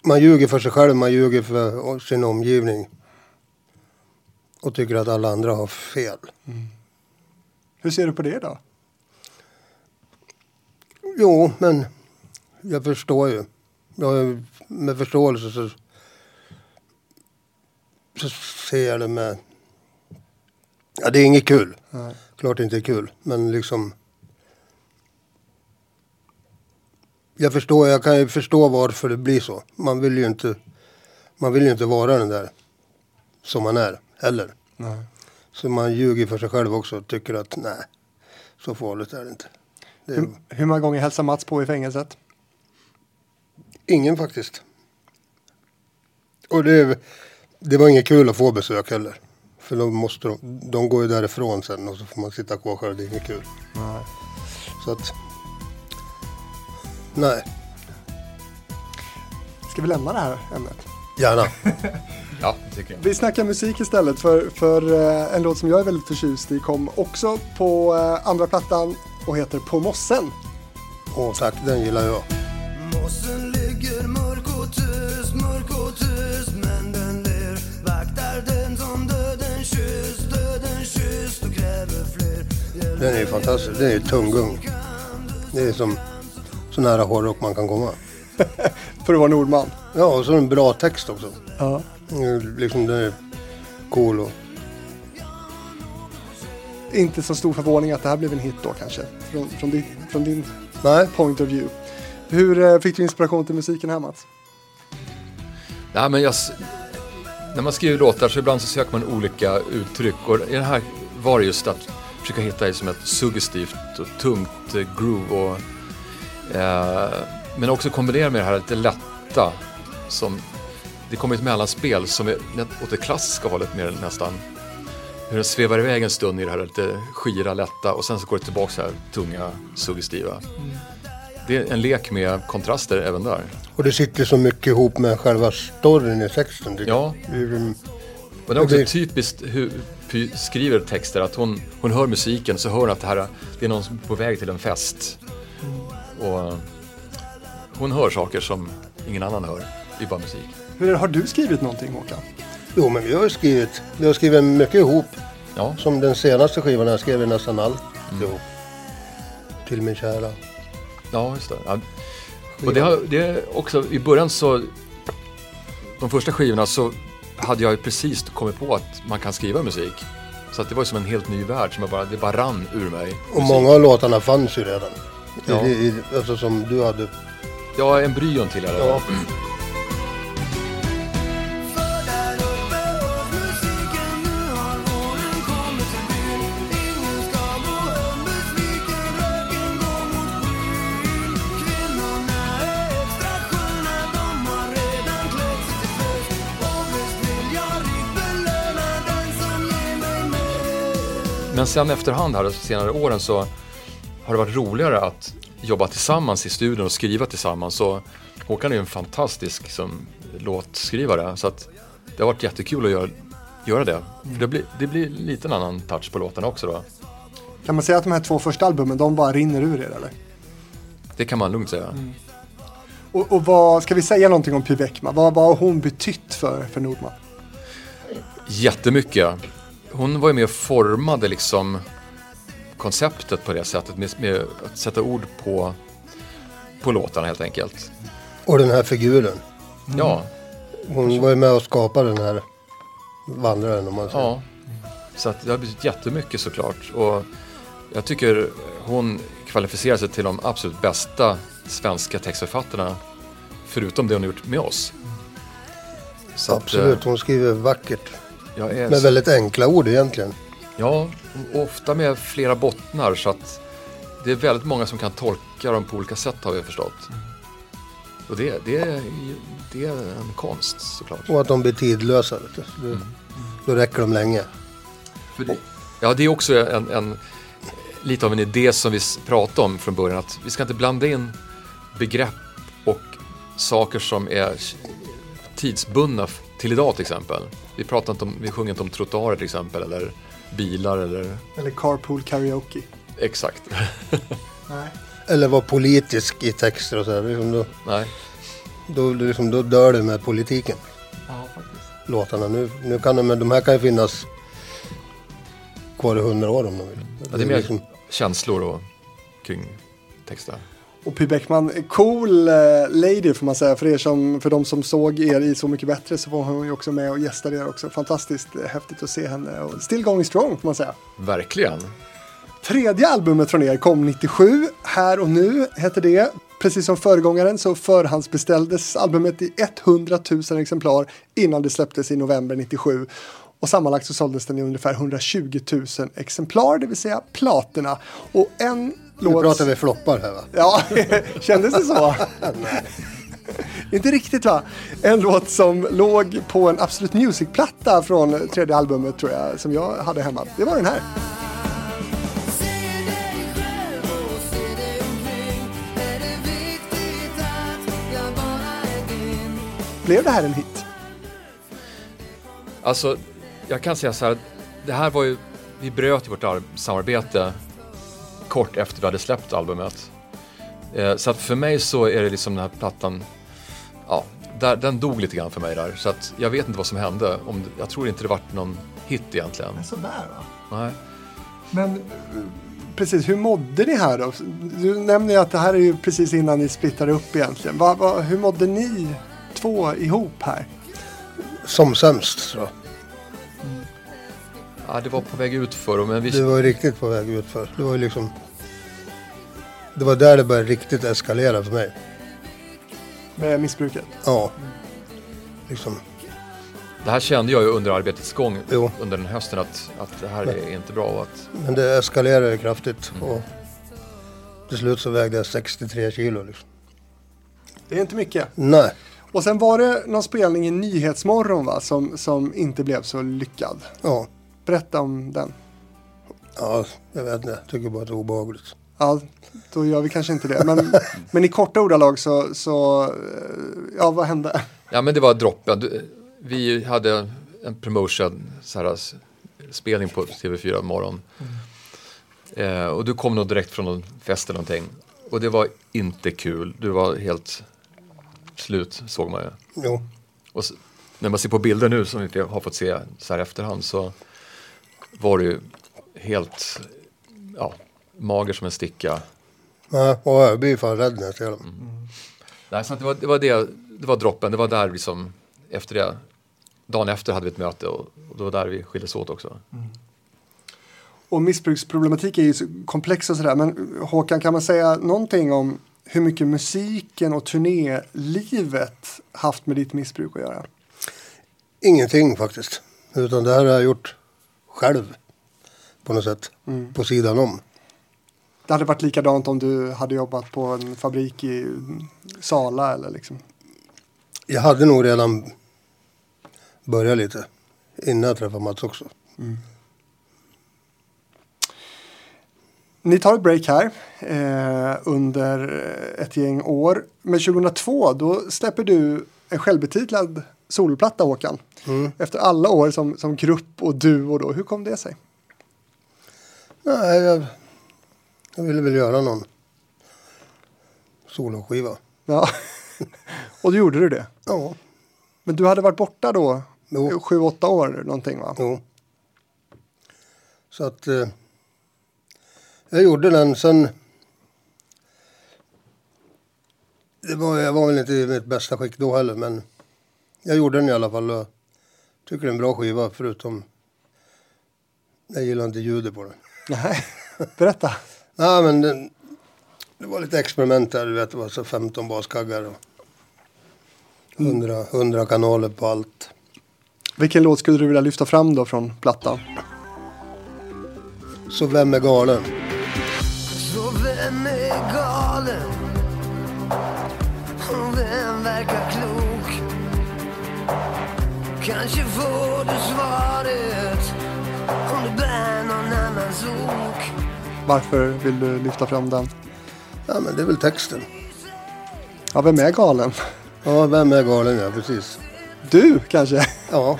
[0.03, 2.89] Man ljuger för sig själv, man ljuger för sin omgivning.
[4.61, 6.17] Och tycker att alla andra har fel.
[7.77, 8.59] Hur ser du på det då?
[11.17, 11.85] Jo, men
[12.61, 13.43] jag förstår ju.
[13.95, 15.69] Jag, med förståelse så,
[18.19, 18.29] så
[18.69, 19.37] ser jag det med...
[21.01, 21.77] Ja, det är inget kul.
[21.89, 22.15] Nej.
[22.35, 23.93] Klart det inte är kul, men liksom...
[27.35, 29.63] Jag förstår, jag kan ju förstå varför det blir så.
[29.75, 30.55] Man vill ju inte,
[31.37, 32.49] man vill ju inte vara den där
[33.43, 34.53] som man är heller.
[34.77, 34.97] Nej.
[35.51, 37.81] Så man ljuger för sig själv också och tycker att nej,
[38.59, 39.45] så farligt är det inte.
[40.05, 42.17] Det är Hur, hur många gånger hälsar Mats på i fängelset?
[43.85, 44.61] ingen faktiskt.
[46.49, 46.99] Och det,
[47.59, 49.19] det var inget kul att få besök heller.
[49.59, 52.75] För då måste de, de går ju därifrån sen och så får man sitta kvar
[52.75, 52.97] själv.
[52.97, 53.43] Det är inget kul.
[53.75, 54.03] Nej.
[54.85, 55.13] Så att...
[57.13, 57.43] Nej,
[59.71, 60.77] Ska vi lämna det här ämnet?
[61.19, 61.43] gärna.
[62.41, 62.99] Ja, det tycker jag.
[63.01, 66.59] Vi snackar musik istället för, för eh, en låt som jag är väldigt förtjust i
[66.59, 68.95] kom också på eh, andra plattan
[69.27, 70.31] och heter På mossen.
[71.17, 72.23] Åh tack, den gillar jag.
[73.01, 79.63] Mossen ligger mörk och tyst, mörk och tyst Men den ler, vaktar den som döden
[79.63, 82.45] kysst Döden kysst och kräver fler
[82.99, 83.79] Den är ju fantastisk.
[83.79, 84.69] Den är ju tunggung.
[85.51, 85.97] Det är som
[86.71, 87.89] så nära hårdrock man kan komma.
[89.05, 89.71] För att vara Nordman.
[89.95, 91.27] Ja, och så en bra text också.
[91.59, 91.81] Ja.
[92.11, 93.13] Mm, Liksom den är
[93.89, 94.31] cool och...
[96.93, 99.01] Inte så stor förvåning att det här blev en hit då kanske.
[99.31, 100.43] Från, från, din, från din
[100.83, 101.75] Nej, point of view.
[102.29, 104.27] Hur eh, fick du inspiration till musiken här Mats?
[105.93, 106.33] Nej, men jag,
[107.55, 110.81] när man skriver låtar så ibland så söker man olika uttryck och i den här
[111.23, 111.89] var det just att
[112.21, 117.09] försöka hitta liksom ett suggestivt och tungt eh, groove och eh,
[117.57, 119.53] men också kombinera med det här lite lätta
[120.09, 120.41] som
[121.09, 122.35] det kommer ett mellanspel som är
[122.83, 124.33] åt det klassiska hållet mer nästan.
[125.29, 128.25] Hur den svävar iväg en stund i det här lite skira, lätta och sen så
[128.25, 130.41] går det tillbaka så här tunga, suggestiva.
[131.47, 133.41] Det är en lek med kontraster även där.
[133.75, 136.79] och det sitter så mycket ihop med själva storyn i texten.
[136.87, 137.73] Ja, ju-
[138.47, 139.71] Och det är också Det typiskt hur
[140.11, 143.27] Py skriver texter att hon, hon hör musiken så hör hon att det här
[143.59, 145.19] det är någon som är på väg till en fest.
[146.19, 146.53] Och
[147.77, 148.69] hon hör saker som
[149.07, 149.65] ingen annan hör.
[149.99, 150.39] Det är bara musik.
[150.77, 152.19] Hur är det, har du skrivit någonting Håkan?
[152.75, 155.05] Jo, men vi har ju skrivit, vi har skrivit mycket ihop.
[155.55, 157.81] Ja, Som den senaste skivan här skrev vi nästan allt
[158.21, 158.39] ihop.
[159.67, 160.31] Till min kära.
[161.11, 161.55] ja just det.
[161.65, 161.79] Ja.
[162.65, 164.61] Och det, har, det är också, i början så,
[165.99, 166.91] de första skivorna så
[167.37, 169.93] hade jag ju precis kommit på att man kan skriva musik.
[170.51, 172.67] Så att det var som en helt ny värld som jag bara, det bara rann
[172.73, 173.13] ur mig.
[173.29, 173.47] Och musik.
[173.49, 174.89] många av låtarna fanns ju redan.
[175.45, 175.65] Ja.
[175.65, 177.07] I, i, alltså som du hade.
[177.77, 178.77] Ja, embryon till det.
[178.77, 179.01] Ja.
[201.67, 203.37] Men sen efterhand här de senare åren så
[204.25, 207.75] har det varit roligare att jobba tillsammans i studion och skriva tillsammans.
[207.75, 208.01] Så
[208.45, 210.07] Håkan är ju en fantastisk som,
[210.37, 211.67] låtskrivare så att
[212.17, 213.09] det har varit jättekul att göra,
[213.65, 214.03] göra det.
[214.23, 216.83] För det, blir, det blir lite en annan touch på låtarna också då.
[217.65, 220.11] Kan man säga att de här två första albumen, de bara rinner ur er eller?
[221.17, 221.93] Det kan man lugnt säga.
[223.11, 225.15] Och, och vad, ska vi säga någonting om Py Bäckman?
[225.15, 227.11] Vad, vad har hon betytt för, för Nordman?
[228.47, 229.35] Jättemycket.
[229.97, 231.77] Hon var ju med och formade liksom
[232.77, 235.73] konceptet på det sättet med, med att sätta ord på,
[236.81, 237.91] på låtarna helt enkelt.
[238.45, 239.39] Och den här figuren.
[239.97, 240.23] Ja,
[240.87, 242.41] Hon var ju med och skapade den här
[243.27, 244.23] vandraren om man säger.
[244.23, 244.41] Ja,
[245.15, 246.91] så att det har betytt jättemycket såklart.
[246.95, 247.23] Och
[247.93, 248.49] jag tycker
[248.85, 251.37] hon kvalificerar sig till de absolut bästa
[251.67, 252.95] svenska textförfattarna.
[253.67, 254.93] Förutom det hon har gjort med oss.
[256.35, 258.11] Så att, Absolut, eh, hon skriver vackert.
[258.57, 260.33] Är, Med väldigt enkla ord egentligen.
[260.77, 261.09] Ja,
[261.53, 263.61] ofta med flera bottnar så att
[264.23, 267.09] det är väldigt många som kan tolka dem på olika sätt har vi förstått.
[268.29, 269.01] Och det, det, är,
[269.71, 271.29] det är en konst såklart.
[271.29, 272.39] Och att de blir tidlösa.
[272.39, 272.87] Vet du.
[272.87, 272.99] Mm.
[273.65, 274.41] Då, räcker de länge.
[275.37, 275.57] Det,
[275.99, 277.17] ja, det är också en, en,
[278.01, 280.19] lite av en idé som vi pratade om från början.
[280.19, 281.31] Att vi ska inte blanda in
[281.99, 282.33] begrepp
[282.85, 283.01] och
[283.57, 284.53] saker som är
[285.55, 286.27] tidsbundna
[286.59, 287.43] till idag till exempel.
[287.75, 290.11] Vi, pratar inte om, vi sjunger inte om trottoarer till exempel eller
[290.57, 292.79] bilar eller Eller carpool karaoke.
[293.17, 293.63] exakt.
[294.69, 294.87] Nej.
[295.27, 297.21] Eller vara politisk i texter och så här.
[297.21, 298.07] Liksom då, Nej.
[298.87, 300.77] då, liksom, då dör det med politiken.
[301.27, 301.81] Ja, faktiskt.
[302.09, 302.47] Låtarna.
[302.47, 304.25] Nu, nu kan de, men de här kan ju finnas
[305.99, 306.99] kvar i hundra år om de vill.
[307.31, 308.81] Ja, det är mer liksom, känslor och
[309.45, 309.65] kring
[310.27, 310.55] texter.
[311.03, 312.53] Och Py Bäckman, cool eh,
[312.89, 313.75] lady får man säga.
[313.75, 316.65] För, er som, för de som såg er i Så Mycket Bättre så var hon
[316.65, 317.89] ju också med och gästade er också.
[317.89, 319.59] Fantastiskt häftigt att se henne.
[319.59, 320.93] Och still going strong får man säga.
[321.19, 321.79] Verkligen.
[322.63, 324.67] Tredje albumet från er kom 97.
[324.83, 326.31] Här och nu heter det.
[326.61, 329.53] Precis som föregångaren så förhandsbeställdes albumet i
[329.85, 330.19] 100
[330.51, 333.07] 000 exemplar innan det släpptes i november 97.
[333.59, 335.85] Och sammanlagt så såldes den i ungefär 120 000
[336.15, 337.97] exemplar, det vill säga platina.
[338.31, 339.43] Och en nu låt...
[339.43, 340.41] pratar vi floppar här va?
[340.51, 340.81] Ja,
[341.41, 342.15] kändes det så?
[343.91, 344.61] Inte riktigt va?
[345.01, 349.97] En låt som låg på en Absolut Music-platta från tredje albumet tror jag, som jag
[349.97, 350.45] hade hemma.
[350.57, 351.01] Det var den här.
[360.05, 360.85] Blev det här en hit?
[362.83, 363.17] Alltså,
[363.67, 364.37] jag kan säga så här.
[364.85, 365.37] Det här var ju,
[365.81, 367.53] vi bröt ju vårt ar- samarbete
[368.49, 370.11] kort efter vi hade släppt albumet.
[370.93, 373.23] Eh, så att för mig så är det liksom den här plattan,
[374.07, 374.23] ja,
[374.59, 375.93] där, den dog lite grann för mig där.
[375.97, 377.39] Så att jag vet inte vad som hände.
[377.47, 378.77] Om, jag tror inte det vart någon
[379.07, 379.83] hit egentligen.
[379.83, 380.25] Sådär
[380.69, 380.77] va?
[380.77, 380.91] Nej.
[381.71, 382.01] Men eh,
[382.95, 384.33] precis, hur mådde ni här då?
[384.81, 387.77] Du nämner ju att det här är ju precis innan ni splittade upp egentligen.
[387.77, 389.07] Va, va, hur mådde ni
[389.53, 390.67] två ihop här?
[391.65, 392.86] Som sämst tror jag.
[394.87, 397.71] Ja, det var på väg ut för men vi, Det var riktigt på väg utför.
[397.77, 398.29] Det var ju liksom...
[399.95, 401.91] Det var där det började riktigt eskalera för mig.
[403.35, 404.05] Med missbruket?
[404.25, 404.51] Ja.
[405.69, 405.95] Liksom.
[407.05, 408.91] det här kände jag ju under arbetets gång Jo.
[408.99, 411.05] under den hösten att, att det här är inte bra.
[411.05, 413.11] Och att, Men det eskalerade kraftigt.
[413.21, 413.41] Och
[414.69, 416.67] till slut så vägde jag 63 kilo liksom.
[417.89, 418.47] Det är inte mycket.
[418.55, 418.91] Nej.
[419.31, 421.79] Och sen var det någon spelning i Nyhetsmorgon va?
[421.79, 423.81] Som, som inte blev så lyckad.
[424.01, 424.27] Ja.
[424.67, 425.53] Berätta om den.
[426.55, 427.49] Ja, jag vet inte.
[427.49, 428.75] Jag tycker bara att det är obehagligt.
[428.97, 429.21] Ja,
[429.73, 430.63] då gör vi kanske inte det.
[430.65, 430.93] Men,
[431.31, 433.09] men i korta ordalag så, så, eh,
[433.97, 434.61] ja vad hände?
[434.91, 435.83] Ja men det var droppen.
[436.39, 437.29] Vi hade
[437.65, 438.97] en promotion, så här,
[439.71, 441.21] spelning på TV4 morgon.
[442.55, 444.83] Eh, och du kom nog direkt från någon fest eller någonting.
[445.31, 446.75] Och det var inte kul.
[446.79, 447.63] Du var helt
[448.55, 449.49] slut såg man ju.
[449.83, 450.01] Jo.
[450.53, 450.71] Och s-
[451.19, 454.11] när man ser på bilder nu som vi har fått se så här efterhand så
[455.11, 455.59] var du ju
[456.13, 456.79] helt
[457.57, 457.73] ja,
[458.17, 459.21] mager som en sticka.
[459.89, 461.73] Ja, och jag blir fan rädd när jag ser dem.
[462.69, 465.33] Nej, så det, var, det var det, det var droppen, det var där vi som,
[465.69, 466.17] efter det,
[466.85, 467.99] dagen efter hade vi ett möte och,
[468.29, 469.59] och det var där vi skildes åt också.
[471.29, 473.55] Och missbruksproblematik är ju så komplex och sådär.
[473.55, 479.93] Men Håkan, kan man säga någonting om hur mycket musiken och turnélivet haft med ditt
[479.93, 480.65] missbruk att göra?
[481.81, 482.81] Ingenting faktiskt.
[483.15, 484.15] Utan det här har jag gjort
[484.77, 485.15] själv.
[486.03, 486.51] På något sätt.
[486.93, 487.59] På sidan om.
[488.65, 491.67] Det hade varit likadant om du hade jobbat på en fabrik i
[492.39, 493.39] Sala eller liksom.
[494.47, 495.51] Jag hade nog redan
[496.83, 497.45] börjat lite.
[498.03, 499.05] Innan jag träffade Mats också.
[503.01, 505.67] Ni tar ett break här eh, under
[506.17, 507.05] ett gäng år.
[507.21, 511.57] Men 2002 då släpper du en självbetitlad solplatta Håkan.
[512.17, 514.51] Efter alla år som, som grupp och duo då.
[514.51, 515.15] Hur kom det sig?
[516.83, 517.45] Nej, jag,
[518.55, 519.43] jag ville väl göra någon
[521.27, 521.97] soloskiva.
[522.25, 522.47] Ja.
[523.61, 524.25] och då gjorde du det.
[524.45, 524.73] Ja,
[525.43, 527.19] Men du hade varit borta då Jo.
[527.19, 528.55] sju, åtta år någonting va?
[528.59, 528.79] jo.
[530.69, 531.27] Så att eh,
[532.89, 533.87] jag gjorde den sen.
[537.21, 539.63] Det var, jag var väl inte i mitt bästa skick då heller men
[540.47, 541.45] jag gjorde den i alla fall och
[542.29, 543.63] tycker det är en bra skiva förutom
[545.27, 546.33] jag gillar inte ljudet på den.
[546.69, 547.05] Nej,
[547.57, 547.91] berätta.
[548.35, 549.09] Nej men den,
[549.97, 552.75] det var lite experiment där, du vet det var så 15 baskaggar och
[554.37, 556.29] 100, 100 kanaler på allt.
[557.17, 559.39] Vilken låt skulle du vilja lyfta fram då från plattan?
[561.49, 562.43] Så vem är galen?
[571.67, 574.13] Kanske får du svaret
[574.67, 577.11] om du bär någon annans ok.
[577.67, 579.29] Varför vill du lyfta fram den?
[580.05, 581.01] Ja men det är väl texten.
[582.33, 583.11] Ja, vem är galen?
[583.63, 585.19] Ja, vem är galen ja, precis.
[585.69, 586.45] Du kanske?
[586.71, 586.99] Ja,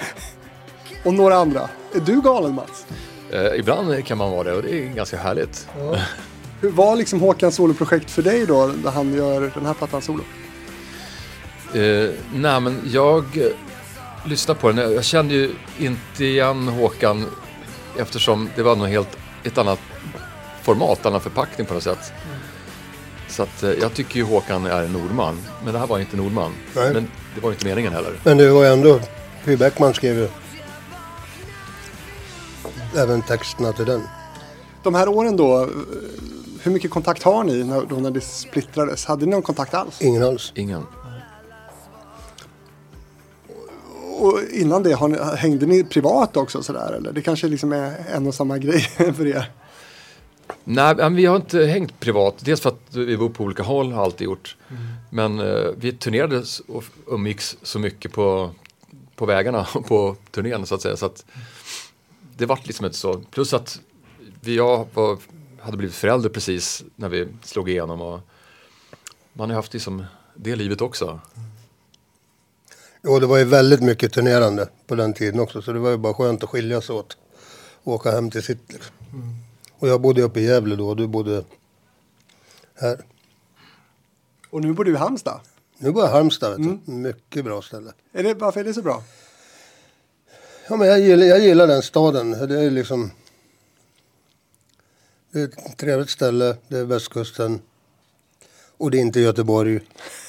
[1.03, 1.70] Och några andra.
[1.95, 2.86] Är du galen Mats?
[3.32, 5.68] Eh, ibland kan man vara det och det är ganska härligt.
[6.61, 10.24] Hur var liksom Håkans soloprojekt för dig då, när han gör den här plattan solo?
[11.74, 13.26] Eh, nej men jag
[14.28, 14.94] lyssnade på den.
[14.94, 17.26] Jag kände ju inte igen Håkan
[17.98, 19.80] eftersom det var nog helt ett annat
[20.64, 22.12] format, annan förpackning på något sätt.
[23.30, 25.40] Så att eh, jag tycker ju Håkan är en Nordman.
[25.64, 26.52] Men det här var inte Nordman.
[26.76, 26.94] Nej.
[26.94, 28.14] Men det var ju inte meningen heller.
[28.24, 29.00] men det var ändå...
[29.46, 30.28] Py Bäckman skrev ju
[32.98, 34.02] även texterna till den.
[34.84, 35.68] De här åren då, eh,
[36.62, 39.06] hur mycket kontakt har ni när, då när det splittrades?
[39.06, 40.02] Hade ni någon kontakt alls?
[40.02, 40.52] Ingen alls.
[40.56, 40.84] Ingen.
[44.18, 47.11] Och innan det, har ni, hängde ni privat också sådär eller?
[47.11, 48.80] Det kanske liksom är en och samma grej
[49.18, 49.51] för er?
[50.63, 52.36] Nej, men vi har inte hängt privat.
[52.39, 54.55] Dels för att vi bor på olika håll, har alltid gjort.
[55.09, 58.51] Men eh, vi turnerade och umgicks så mycket på,
[59.15, 60.97] på vägarna och på turnén så att säga.
[60.97, 61.26] Så att
[62.38, 63.22] det vart liksom inte så.
[63.32, 63.80] Plus att
[64.41, 65.18] vi jag var,
[65.59, 68.01] hade blivit förälder precis när vi slog igenom.
[68.01, 68.20] Och
[69.34, 70.05] man har haft liksom
[70.36, 71.20] det livet också.
[73.04, 75.62] Och det var ju väldigt mycket turnerande på den tiden också.
[75.62, 77.18] Så det var ju bara skönt att skiljas åt.
[77.84, 78.74] Och åka hem till sitt.
[78.74, 78.95] Liksom.
[79.80, 81.43] Och jag bodde uppe i Gävle då och du bodde
[82.76, 83.06] här.
[84.50, 85.39] Och nu bor du i Halmstad.
[85.78, 86.50] Nu bor jag i Halmstad.
[86.50, 86.91] Vet du.
[86.91, 87.93] Mycket bra ställe.
[88.14, 89.04] Är det, varför är det så bra?
[90.70, 92.32] Ja, men jag, gillar, jag gillar den staden.
[92.32, 93.12] Det är liksom...
[95.32, 96.58] Det är ett trevligt ställe.
[96.68, 97.62] Det är västkusten.
[98.78, 99.80] Och det är inte Göteborg.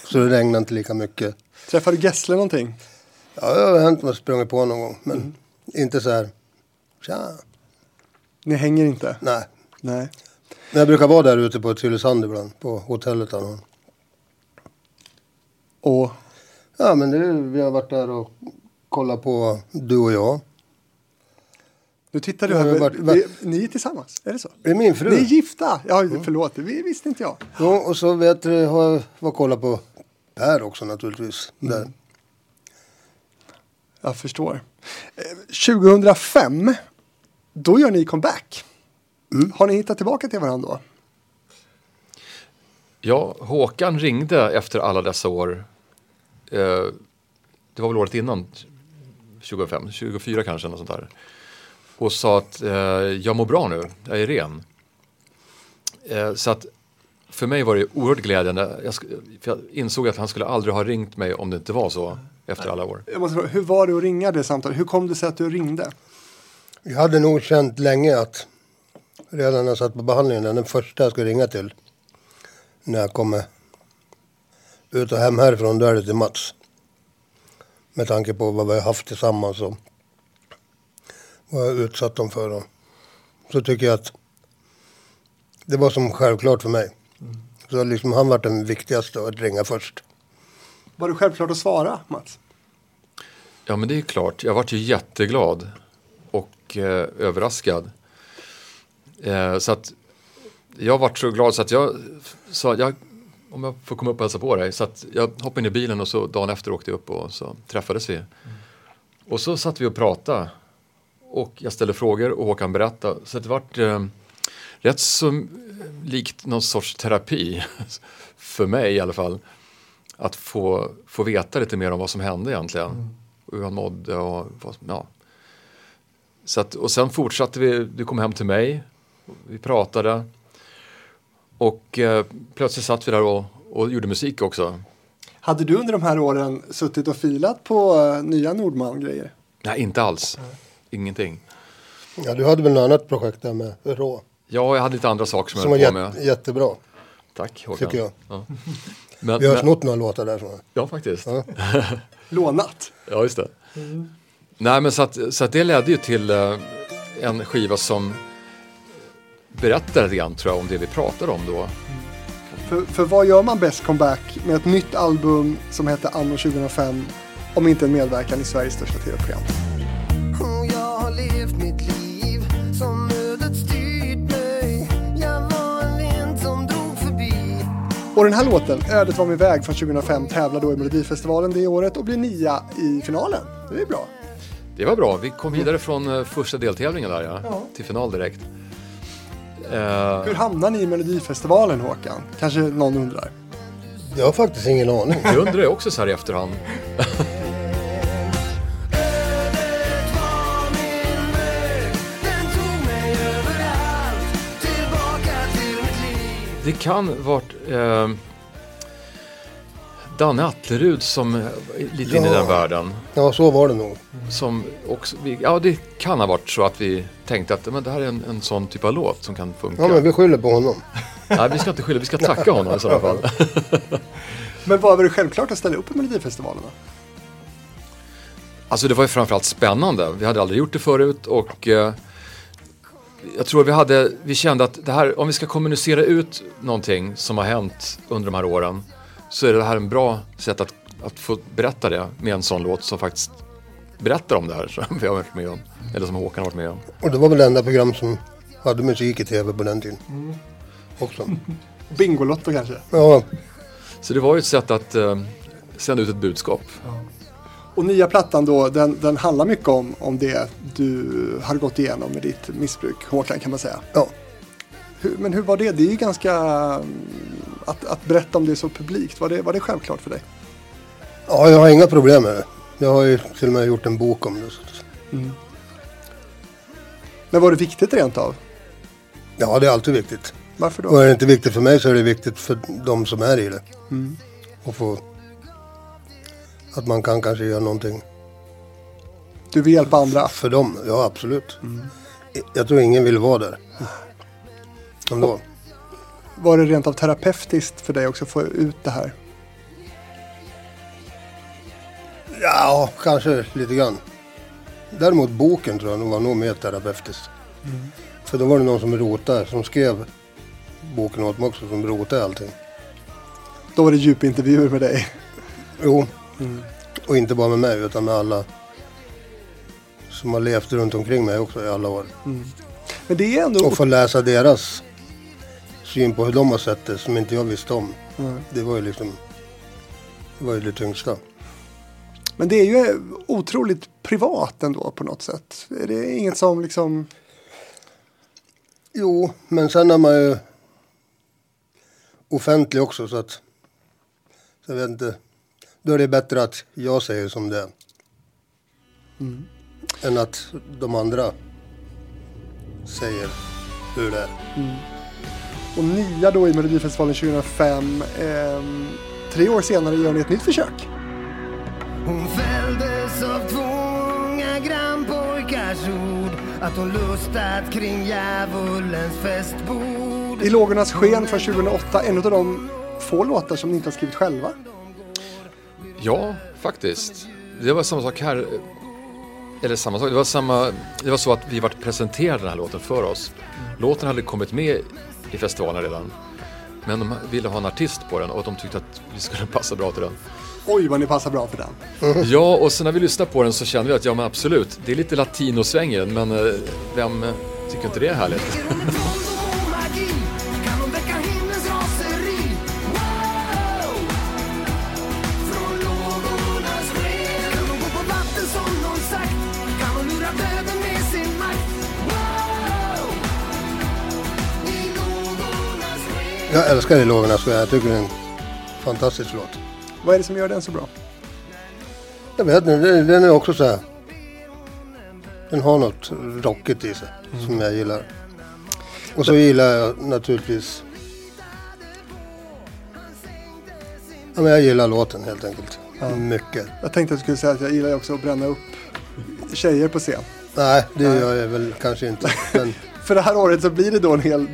[0.04, 1.36] Så det regnar inte lika mycket.
[1.70, 2.74] Träffade du Gessle någonting?
[3.34, 4.98] Ja, det har hänt att man sprungit på någon gång.
[5.02, 5.34] Men
[5.66, 6.28] inte så här...
[7.06, 7.28] Tja.
[8.44, 9.16] Ni hänger inte?
[9.20, 9.44] Nej.
[9.80, 10.08] Nej.
[10.72, 12.58] Men jag brukar vara där ute på Tylösand ibland.
[12.60, 13.32] På hotellet.
[13.32, 13.58] Han har.
[15.80, 16.10] Och
[16.76, 18.30] Ja, men det, vi har varit där och
[18.88, 20.40] kollat på du och jag.
[22.10, 22.78] nu tittar du Ja, här.
[22.78, 24.48] vart- vart- Vi, ni är tillsammans, är det så?
[24.62, 25.10] Det är min fru.
[25.10, 25.80] Ni är gifta?
[25.88, 27.36] Ja, förlåt, det visste inte jag.
[27.60, 29.80] Jo, och så vet du, har jag var kollat på
[30.38, 31.52] Per också naturligtvis.
[31.58, 31.90] Där.
[34.00, 34.60] Jag förstår.
[35.16, 35.22] Eh,
[35.66, 36.74] 2005,
[37.52, 38.64] då gör ni comeback.
[39.54, 40.80] Har ni hittat tillbaka till varandra då?
[43.00, 45.64] Ja, Håkan ringde efter alla dessa år.
[46.50, 46.84] Eh,
[47.74, 48.46] det var väl året innan,
[49.40, 51.08] 25, 24 kanske, något sånt där.
[51.98, 54.64] Och sa att eh, jag mår bra nu, jag är ren.
[56.04, 56.66] Eh, så att
[57.38, 58.80] för mig var det oerhört glädjande.
[58.84, 58.94] Jag,
[59.42, 62.68] jag insåg att han skulle aldrig ha ringt mig om det inte var så efter
[62.68, 63.02] alla år.
[63.06, 64.78] Jag måste fråga, hur var det att ringa det samtalet?
[64.78, 65.90] Hur kom det sig att du ringde?
[66.82, 68.46] Jag hade nog känt länge att
[69.30, 71.74] redan när jag satt på behandlingen, den första jag skulle ringa till
[72.84, 73.42] när jag kommer
[74.90, 76.54] ut och hem härifrån, då är det till Mats.
[77.94, 79.76] Med tanke på vad vi har haft tillsammans och
[81.48, 82.50] vad jag utsatt dem för.
[82.50, 82.64] Och
[83.52, 84.12] så tycker jag att
[85.66, 86.97] det var som självklart för mig.
[87.70, 90.04] Så liksom han var den viktigaste att ringa först.
[90.96, 92.38] Var det självklart att svara, Mats?
[93.64, 95.70] Ja men det är klart, jag vart ju jätteglad
[96.30, 97.90] och eh, överraskad.
[99.22, 99.92] Eh, så att
[100.78, 101.96] jag vart så glad så att jag
[102.50, 102.94] sa, jag,
[103.50, 104.72] om jag får komma upp och hälsa på dig.
[104.72, 107.32] Så att jag hoppade in i bilen och så dagen efter åkte jag upp och
[107.32, 108.20] så träffades vi.
[109.28, 110.50] Och så satt vi och pratade.
[111.30, 113.20] Och jag ställde frågor och Håkan berättade.
[113.24, 114.04] Så det vart eh,
[114.80, 115.34] rätt så eh,
[116.04, 117.64] likt någon sorts terapi.
[118.36, 119.38] För mig i alla fall.
[120.16, 123.14] Att få, få veta lite mer om vad som hände egentligen.
[123.46, 125.06] Och hur han mådde och vad, som- ja.
[126.44, 128.82] Så att, och sen fortsatte vi, du kom hem till mig.
[129.48, 130.24] Vi pratade.
[131.58, 132.24] Och eh,
[132.54, 134.80] plötsligt satt vi där och, och gjorde musik också.
[135.40, 139.32] Hade du under de här åren suttit och filat på eh, nya Nordman-grejer?
[139.64, 140.38] Nej, inte alls.
[140.90, 141.40] Ingenting.
[142.24, 144.22] Ja, du hade väl något annat projekt där med Rå?
[144.48, 146.26] Ja, jag hade lite andra saker som, Som var jag höll på jätte, med.
[146.26, 146.68] jättebra.
[147.36, 147.88] Tack Håkan.
[147.88, 148.10] tycker jag.
[148.28, 148.46] Ja.
[149.20, 150.60] Men, Vi har men, snott några låtar därifrån.
[150.74, 151.26] Ja, faktiskt.
[151.26, 151.44] Ja.
[152.28, 152.92] Lånat?
[153.10, 153.48] Ja, just det.
[154.58, 156.54] Nej, men så att, så att det ledde ju till eh,
[157.20, 158.14] en skiva som
[159.52, 161.68] berättar lite grann tror jag om det vi pratade om då.
[162.68, 167.04] För, för vad gör man bäst comeback med ett nytt album som heter Anno 2005
[167.54, 169.40] om inte en medverkan i Sveriges största tv-program?
[178.18, 181.66] Och den här låten, Ödet var min väg från 2005, tävlar då i Melodifestivalen det
[181.66, 183.40] året och blir nia i finalen.
[183.70, 184.06] Det är bra.
[184.76, 185.16] Det var bra.
[185.22, 188.40] Vi kom vidare från eh, första deltävlingen där ja, till final direkt.
[189.72, 192.22] Eh, Hur hamnar ni i Melodifestivalen Håkan?
[192.40, 193.30] Kanske någon undrar.
[194.16, 195.20] Jag har faktiskt ingen aning.
[195.22, 196.52] det undrar jag också så här i efterhand.
[206.68, 208.08] Det kan varit eh,
[210.18, 211.50] Danne Atlerud som är
[211.92, 212.38] lite inne i Ja.
[212.38, 212.94] den världen.
[213.14, 213.96] Ja, så var det nog.
[214.30, 217.90] Som också, vi, ja, det kan ha varit så att vi tänkte att men det
[217.90, 219.82] här är en, en sån typ av låt som kan funka.
[219.82, 220.74] Ja, men vi skyller på honom.
[221.28, 223.18] Nej, vi ska inte skylla, vi ska tacka honom i sådana fall.
[224.64, 226.62] Men var det självklart att ställa upp i Melodifestivalen?
[226.62, 226.70] då?
[228.68, 230.12] Alltså det var ju framförallt spännande.
[230.18, 231.92] Vi hade aldrig gjort det förut och eh,
[233.36, 237.16] jag tror vi hade, vi kände att det här, om vi ska kommunicera ut någonting
[237.16, 238.82] som har hänt under de här åren
[239.30, 242.62] så är det här en bra sätt att, att få berätta det med en sån
[242.62, 243.30] låt som faktiskt
[243.98, 245.58] berättar om det här som vi har varit med om.
[245.94, 246.78] Eller som Håkan har varit med om.
[247.00, 248.18] Och det var väl det enda program som
[248.62, 249.98] hade musik i tv på den tiden.
[250.98, 251.30] Också.
[251.96, 252.74] Bingolotto kanske?
[252.90, 253.22] Ja,
[254.00, 255.18] Så det var ju ett sätt att eh,
[255.76, 256.62] sända ut ett budskap.
[257.78, 261.04] Och nya plattan då, den, den handlar mycket om, om det du
[261.42, 263.80] har gått igenom med ditt missbruk, Håkan kan man säga.
[263.92, 264.08] ja.
[265.00, 265.72] Hur, men hur var det?
[265.72, 266.32] Det är ju ganska...
[266.34, 266.86] mm,
[267.64, 270.22] Att, att berätta om det så publikt, var det, var det självklart för dig?
[271.26, 272.44] ja, jag har inga problem med det.
[272.78, 274.46] Jag har ju till och med gjort en bok om det.
[274.46, 274.84] Att-
[277.30, 278.34] Men var det viktigt rent av?
[279.36, 280.32] Ja, det är alltid viktigt.
[280.56, 280.98] Varför Och då?
[280.98, 283.48] är det inte viktigt för mig så är det viktigt för de som är i
[283.48, 283.62] det.
[284.64, 284.98] Och få...
[286.78, 288.02] Att man kan kanske göra någonting
[289.52, 290.28] Du vill hjälpa andra.
[290.28, 290.78] för dem.
[290.86, 291.58] Ja, absolut.
[292.54, 293.58] Jag tror ingen vill vara där.
[295.12, 295.40] Ändå.
[296.34, 299.12] Var det rent av terapeutiskt för dig också att få ut det här?
[302.42, 303.98] Ja, kanske lite grann.
[304.90, 307.30] Däremot boken tror jag var nog mer terapeutiskt.
[308.24, 310.04] För då var det någon som rotade, som skrev
[310.96, 312.50] boken åt mig också, som rotade allting.
[313.76, 315.06] Då var det djupintervjuer med dig.
[315.82, 316.06] Jo,
[317.06, 318.44] och inte bara med mig utan med alla
[320.10, 322.06] som har levt runt omkring mig också i alla år.
[323.06, 323.66] Men det är ändå...
[323.66, 324.82] Och få läsa deras
[325.84, 327.94] syn på hur de har sett det som inte jag visste om.
[328.18, 328.40] Mm.
[328.50, 329.12] Det var ju liksom,
[330.38, 331.16] det var ju det tyngsta.
[332.36, 335.66] Men det är ju otroligt privat ändå på något sätt.
[335.82, 337.06] Är det inget som liksom...
[338.92, 340.36] Jo, men sen är man ju
[342.28, 343.30] offentlig också så att
[344.66, 345.14] så jag vet inte.
[345.88, 347.68] Då är det bättre att jag säger som det är.
[350.02, 350.46] Än att
[350.80, 351.32] de andra
[352.86, 353.28] säger
[353.96, 354.28] hur det är.
[355.78, 358.02] Och nya då i Melodifestivalen 2005.
[358.20, 358.88] ehm,
[359.32, 360.88] tre år senare gör ni ett nytt försök.
[362.06, 363.62] Hon fälldes av två
[364.24, 370.42] unga grannpojkars ord att hon lustat kring djävulens festbord.
[370.42, 372.02] I Lågornas sken från 2008.
[372.02, 372.70] En av de
[373.00, 374.52] få låtar som ni inte har skrivit själva.
[376.02, 377.26] Ja, faktiskt.
[377.60, 378.46] Det var samma sak här.
[379.62, 380.72] Eller samma sak, det var, samma,
[381.04, 383.32] det var så att vi vart presenterade den här låten för oss.
[383.78, 384.80] Låten hade kommit med
[385.30, 386.12] i festivalen redan.
[386.84, 389.76] Men de ville ha en artist på den och de tyckte att vi skulle passa
[389.76, 390.12] bra till den.
[390.66, 392.24] Oj vad ni passar bra för den.
[392.24, 394.80] Ja, och sen när vi lyssnade på den så kände vi att ja men absolut,
[394.84, 396.54] det är lite latinosväng i den men eh,
[396.96, 397.24] vem
[397.70, 398.58] tycker inte det är härligt?
[416.52, 418.08] Jag älskar det lågorna så jag tycker det är en
[418.80, 419.58] fantastisk låt.
[420.04, 420.88] Vad är det som gör den så bra?
[422.36, 423.78] Jag vet inte, den, är också så här.
[425.50, 426.10] Den har något
[426.44, 427.08] rockigt i sig
[427.46, 428.02] som jag gillar.
[429.16, 430.82] Och så gillar jag naturligtvis.
[434.34, 435.78] Ja, men jag gillar låten helt enkelt.
[436.16, 436.66] Mycket.
[436.82, 438.58] Jag tänkte att du skulle säga att jag gillar också att bränna upp
[439.52, 440.22] tjejer på scen.
[440.54, 442.30] Nej, det gör jag väl kanske inte.
[442.54, 442.74] Men
[443.04, 444.46] För det här året så blir det då en hel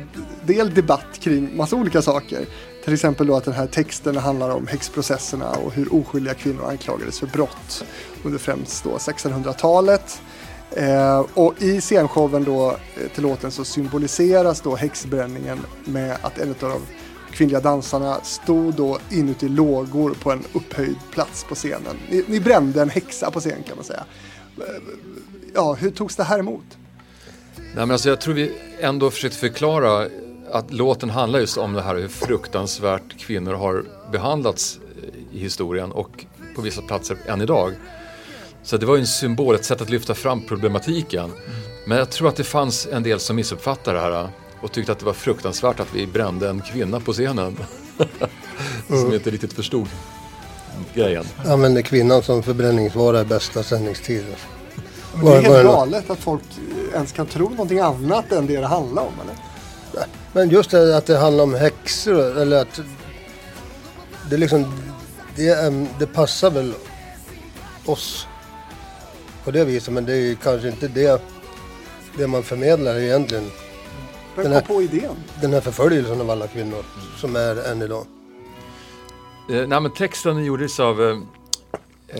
[0.47, 2.45] del debatt kring massa olika saker.
[2.83, 7.19] Till exempel då att den här texten handlar om häxprocesserna och hur oskyldiga kvinnor anklagades
[7.19, 7.85] för brott
[8.23, 10.21] under främst då 1600-talet.
[10.71, 16.49] Eh, och i scenshowen då eh, till låten så symboliseras då häxbränningen med att en
[16.49, 16.81] av de
[17.31, 21.97] kvinnliga dansarna stod då inuti lågor på en upphöjd plats på scenen.
[22.09, 24.05] Ni, ni brände en häxa på scen kan man säga.
[24.57, 24.63] Eh,
[25.53, 26.77] ja, hur togs det här emot?
[27.55, 30.07] Nej, men alltså, jag tror vi ändå försökte förklara
[30.51, 34.79] att låten handlar just om det här hur fruktansvärt kvinnor har behandlats
[35.31, 36.25] i historien och
[36.55, 37.73] på vissa platser än idag.
[38.63, 41.31] Så det var ju en symbol, ett sätt att lyfta fram problematiken.
[41.87, 44.29] Men jag tror att det fanns en del som missuppfattade det här
[44.61, 47.57] och tyckte att det var fruktansvärt att vi brände en kvinna på scenen.
[48.87, 49.87] som inte riktigt förstod
[50.93, 51.25] grejen.
[51.45, 54.25] använder kvinnan som förbränningsvara i bästa sändningstid.
[55.15, 56.43] Men det är helt galet att folk
[56.93, 59.13] ens kan tro någonting annat än det det handlar om.
[59.23, 59.35] Eller?
[60.35, 62.81] Men just det att det handlar om häxor eller att
[64.29, 64.65] det liksom
[65.35, 66.73] det, det passar väl
[67.85, 68.27] oss
[69.43, 71.21] på det viset men det är ju kanske inte det,
[72.17, 73.43] det man förmedlar egentligen.
[74.35, 75.15] Vem Den kom här- på idén?
[75.41, 76.83] Den här förföljelsen av alla kvinnor
[77.17, 78.05] som är än idag.
[79.49, 81.17] Eh, nej, men texten gjordes av eh,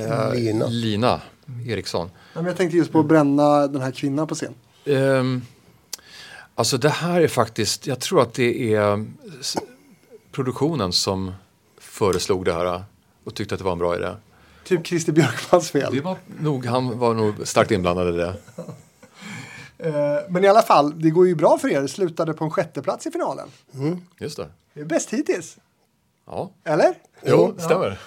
[0.01, 0.67] eh, Lina.
[0.67, 1.21] Lina
[1.67, 2.09] Eriksson.
[2.33, 4.53] Ja, men jag tänkte just på att bränna den här kvinnan på scen.
[4.85, 5.41] Ehm,
[6.55, 9.05] alltså det här är faktiskt, jag tror att det är
[10.31, 11.33] produktionen som
[11.77, 12.83] föreslog det här
[13.23, 14.09] och tyckte att det var en bra idé.
[14.63, 15.93] Typ Christer Björkmans fel.
[15.95, 18.33] Det var nog, han var nog starkt inblandad i det.
[19.77, 19.91] Eh,
[20.29, 21.81] Men i alla fall, det går ju bra för er.
[21.81, 23.47] Det slutade på en sjätteplats i finalen.
[24.19, 24.47] Just det.
[24.73, 25.57] Det är bäst hittills.
[26.25, 26.95] Ja, Eller?
[27.25, 27.99] jo, stämmer.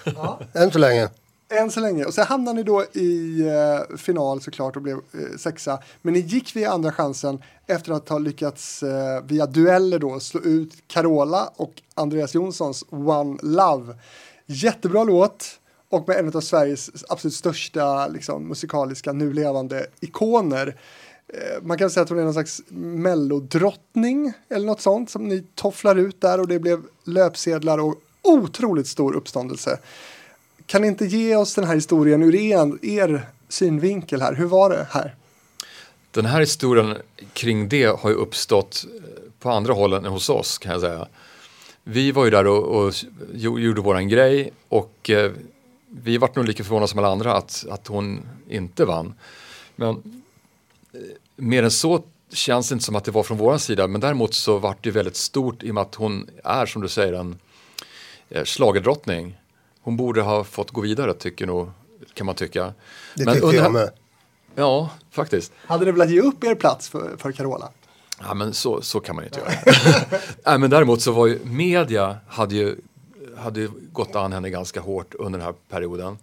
[0.53, 1.09] Än så länge.
[1.51, 2.05] Än så länge.
[2.05, 5.79] Och sen hamnade ni då i eh, final såklart och blev eh, sexa.
[6.01, 10.41] Men ni gick via andra chansen efter att ha lyckats eh, via dueller då slå
[10.41, 13.95] ut Carola och Andreas Jonssons One Love.
[14.45, 20.75] Jättebra låt och med en av Sveriges absolut största liksom, musikaliska nu levande ikoner.
[21.33, 25.43] Eh, man kan säga att hon är någon slags mellodrottning eller något sånt som ni
[25.55, 29.79] tofflar ut där och det blev löpsedlar och otroligt stor uppståndelse.
[30.69, 34.33] Kan ni inte ge oss den här historien ur er, er synvinkel här?
[34.33, 35.15] Hur var det här?
[36.11, 36.97] Den här historien
[37.33, 39.01] kring det har ju uppstått eh,
[39.39, 41.07] på andra håll än hos oss kan jag säga.
[41.83, 42.93] Vi var ju där och, och
[43.33, 45.31] gjorde våran grej och eh,
[45.87, 49.13] vi vart nog lika förvånade som alla andra att, att hon inte vann.
[49.75, 49.89] Men
[50.93, 50.99] eh,
[51.35, 52.03] mer än så
[52.33, 54.91] känns det inte som att det var från våran sida men däremot så vart det
[54.91, 57.39] väldigt stort i och med att hon är som du säger en
[58.29, 59.38] eh, schlagerdrottning.
[59.89, 61.69] Hon borde ha fått gå vidare tycker nog,
[62.13, 62.73] kan man tycka.
[63.15, 63.89] Det Men tycker under- jag med.
[64.55, 65.51] Ja, faktiskt.
[65.65, 67.69] Hade ni velat ge upp er plats för, för Carola?
[68.21, 69.51] Ja, men så, så kan man inte göra.
[70.45, 72.75] Nej, men däremot så var ju media hade ju,
[73.37, 76.17] hade ju gått an henne ganska hårt under den här perioden.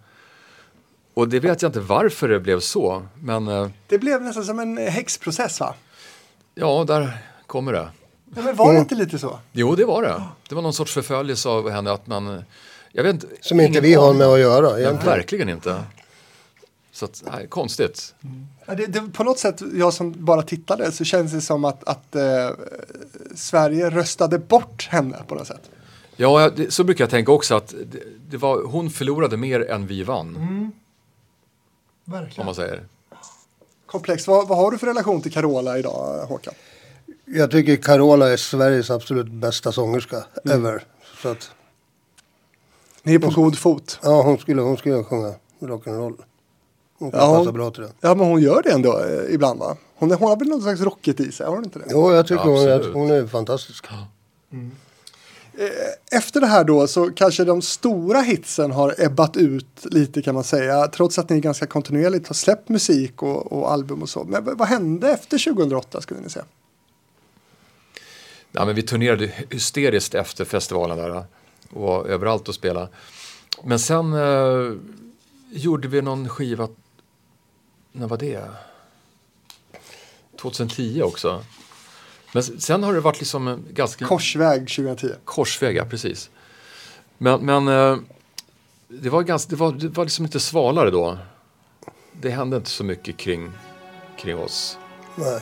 [1.13, 4.59] Och det vet jag inte varför det blev så, men eh, Det blev nästan som
[4.59, 5.75] en häxprocess va?
[6.55, 7.89] ja, där kommer det.
[8.35, 9.39] Ja, men var det inte lite så?
[9.51, 10.23] Jo, det var det.
[10.49, 12.43] Det var någon sorts förföljelse av henne att man,
[12.91, 13.27] jag vet inte.
[13.41, 15.17] Som inte vi har med att göra Men egentligen.
[15.17, 15.83] verkligen inte.
[16.91, 18.15] Så att, nej, konstigt.
[18.65, 21.83] Ja, det, det, på något sätt, jag som bara tittade, så känns det som att,
[21.87, 22.49] att eh,
[23.35, 25.69] Sverige röstade bort henne på något sätt.
[26.15, 29.87] Ja, det, så brukar jag tänka också att det, det var, hon förlorade mer än
[29.87, 30.71] vi vann, om
[32.05, 32.45] Verkligen.
[32.45, 32.83] man säger.
[33.85, 34.27] Komplext.
[34.27, 36.53] Vad, vad har du för relation till Carola idag, Håkan?
[37.25, 40.83] Jag tycker Carola är Sveriges absolut bästa sångerska ever.
[41.21, 41.51] Så att,
[43.03, 43.99] Ni är på god fot.
[44.03, 46.17] ja, hon skulle, hon skulle sjunga rock'n'roll.
[46.99, 47.91] Hon kan Ja, hon- passa bra till det.
[48.01, 49.77] Ja, men hon gör det ändå eh, ibland va?
[49.95, 51.85] Hon, hon har väl något slags rocket i sig, har hon inte det?
[51.89, 52.95] Jo, jag tycker Ja, hon, är, absolut.
[52.95, 53.85] hon är fantastisk.
[56.11, 60.43] Efter det här då så kanske de stora hitsen har ebbat ut lite kan man
[60.43, 60.87] säga.
[60.87, 64.23] Trots att ni ganska kontinuerligt har släppt musik och, och album och så.
[64.23, 66.45] Men vad- vad hände efter 2008 skulle ni säga?
[68.51, 71.23] Ja, men vi turnerade hysteriskt efter festivalen där
[71.69, 72.89] och var överallt och spela.
[73.63, 74.73] Men sen eh,
[75.51, 76.67] gjorde vi någon skiva,
[77.91, 78.43] när var det?
[80.41, 81.43] 2010 också.
[82.33, 85.07] Men sen har det varit liksom en ganska Korsväg 2010.
[85.25, 86.29] korsväg, ja precis.
[87.17, 87.97] Men, men eh,
[88.87, 91.17] det, var ganska, det, var, det var liksom lite svalare då.
[92.11, 93.51] Det hände inte så mycket kring,
[94.17, 94.77] kring oss.
[95.15, 95.41] Nej.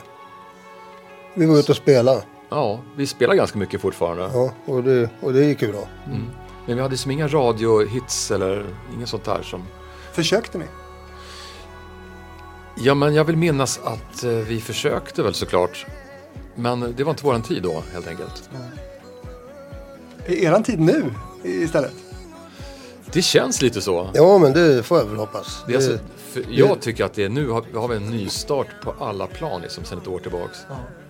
[1.34, 2.22] Vi var ute och spelade.
[2.48, 4.30] Ja, vi spelar ganska mycket fortfarande.
[4.34, 5.88] Ja, och det, och det gick ju bra.
[6.66, 9.62] Men vi hade liksom inga radiohits eller inget sånt där som...
[10.12, 10.64] Försökte ni?
[12.78, 15.86] Ja, men jag vill minnas att eh, vi försökte väl såklart.
[16.54, 18.50] Men det var inte våran tid då, helt enkelt.
[20.26, 21.92] Är eran tid nu istället?
[23.12, 24.10] Det känns lite så.
[24.14, 25.64] Ja, men det får jag väl hoppas.
[25.68, 25.98] Det alltså, Det,
[26.32, 29.26] för jag tycker att det är nu har, har vi en ny start på alla
[29.26, 30.58] plan liksom, sen ett år tillbaks.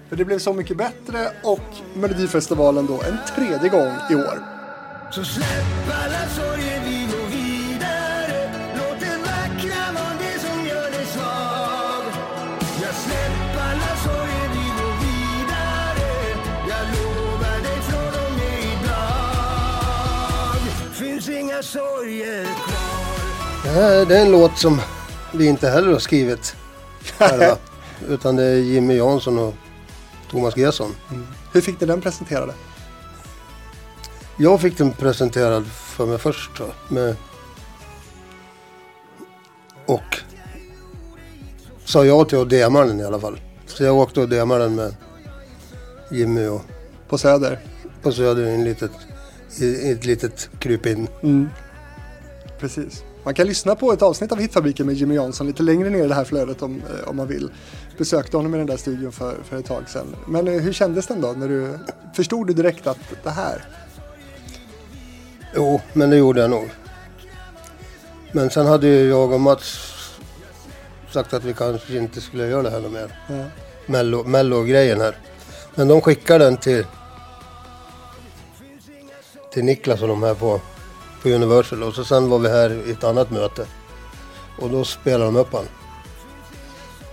[0.09, 1.61] För det blev Så mycket bättre och
[1.95, 4.43] Melodifestivalen då en tredje gång i år.
[5.11, 8.53] Så släpp alla sorger, vi går vidare.
[8.75, 12.05] Låt det vackra vara det som gör dig svag.
[12.83, 16.09] Ja, släpp alla sorger, vi går vidare.
[16.69, 19.73] Jag lovar dig från och med idag.
[20.95, 23.65] Finns inga sorger kvar.
[23.65, 24.81] Det, här, det är en låt som
[25.33, 26.57] vi inte heller har skrivit
[27.19, 27.57] själva.
[28.09, 29.55] Utan det är Jimmy Jansson och
[30.31, 30.95] Thomas Gesson.
[31.53, 32.53] Hur fick ni den presenterade?
[34.39, 36.51] Jag fick den presenterad för mig först.
[36.89, 37.16] Med
[39.87, 40.16] och
[41.85, 43.41] sa ja till att DMa den i alla fall.
[43.66, 44.97] Så jag åkte och DMade den med
[46.11, 46.62] Jimmy och
[47.09, 47.59] På Söder.
[48.03, 48.91] på Söder i, en litet,
[49.61, 51.09] i, ett litet krypin.
[52.61, 53.05] Precis.
[53.27, 56.09] Man kan lyssna på ett avsnitt av Hitfabriken med Jimmy Jansson lite längre ner i
[56.09, 57.51] det här flödet om, eh, om man vill.
[57.99, 60.16] Besökte honom i den där studion för, för ett tag sedan.
[60.27, 61.33] Men eh, hur kändes den då?
[61.33, 61.79] När du,
[62.14, 63.64] förstod du direkt att det här?
[65.55, 66.70] Jo, men det gjorde jag nog.
[68.33, 69.79] Men sen hade ju jag och Mats
[71.11, 73.20] sagt att vi kanske inte skulle göra det här något mer.
[73.29, 73.45] Ja.
[73.87, 75.16] Mello, Mello-grejen här.
[75.74, 76.87] Men de skickade den till,
[79.53, 80.61] till Niklas och de här på,
[81.27, 81.83] på Universal.
[81.83, 83.66] Och så sen var vi här i ett annat möte.
[84.59, 85.64] Och då spelade de upp han.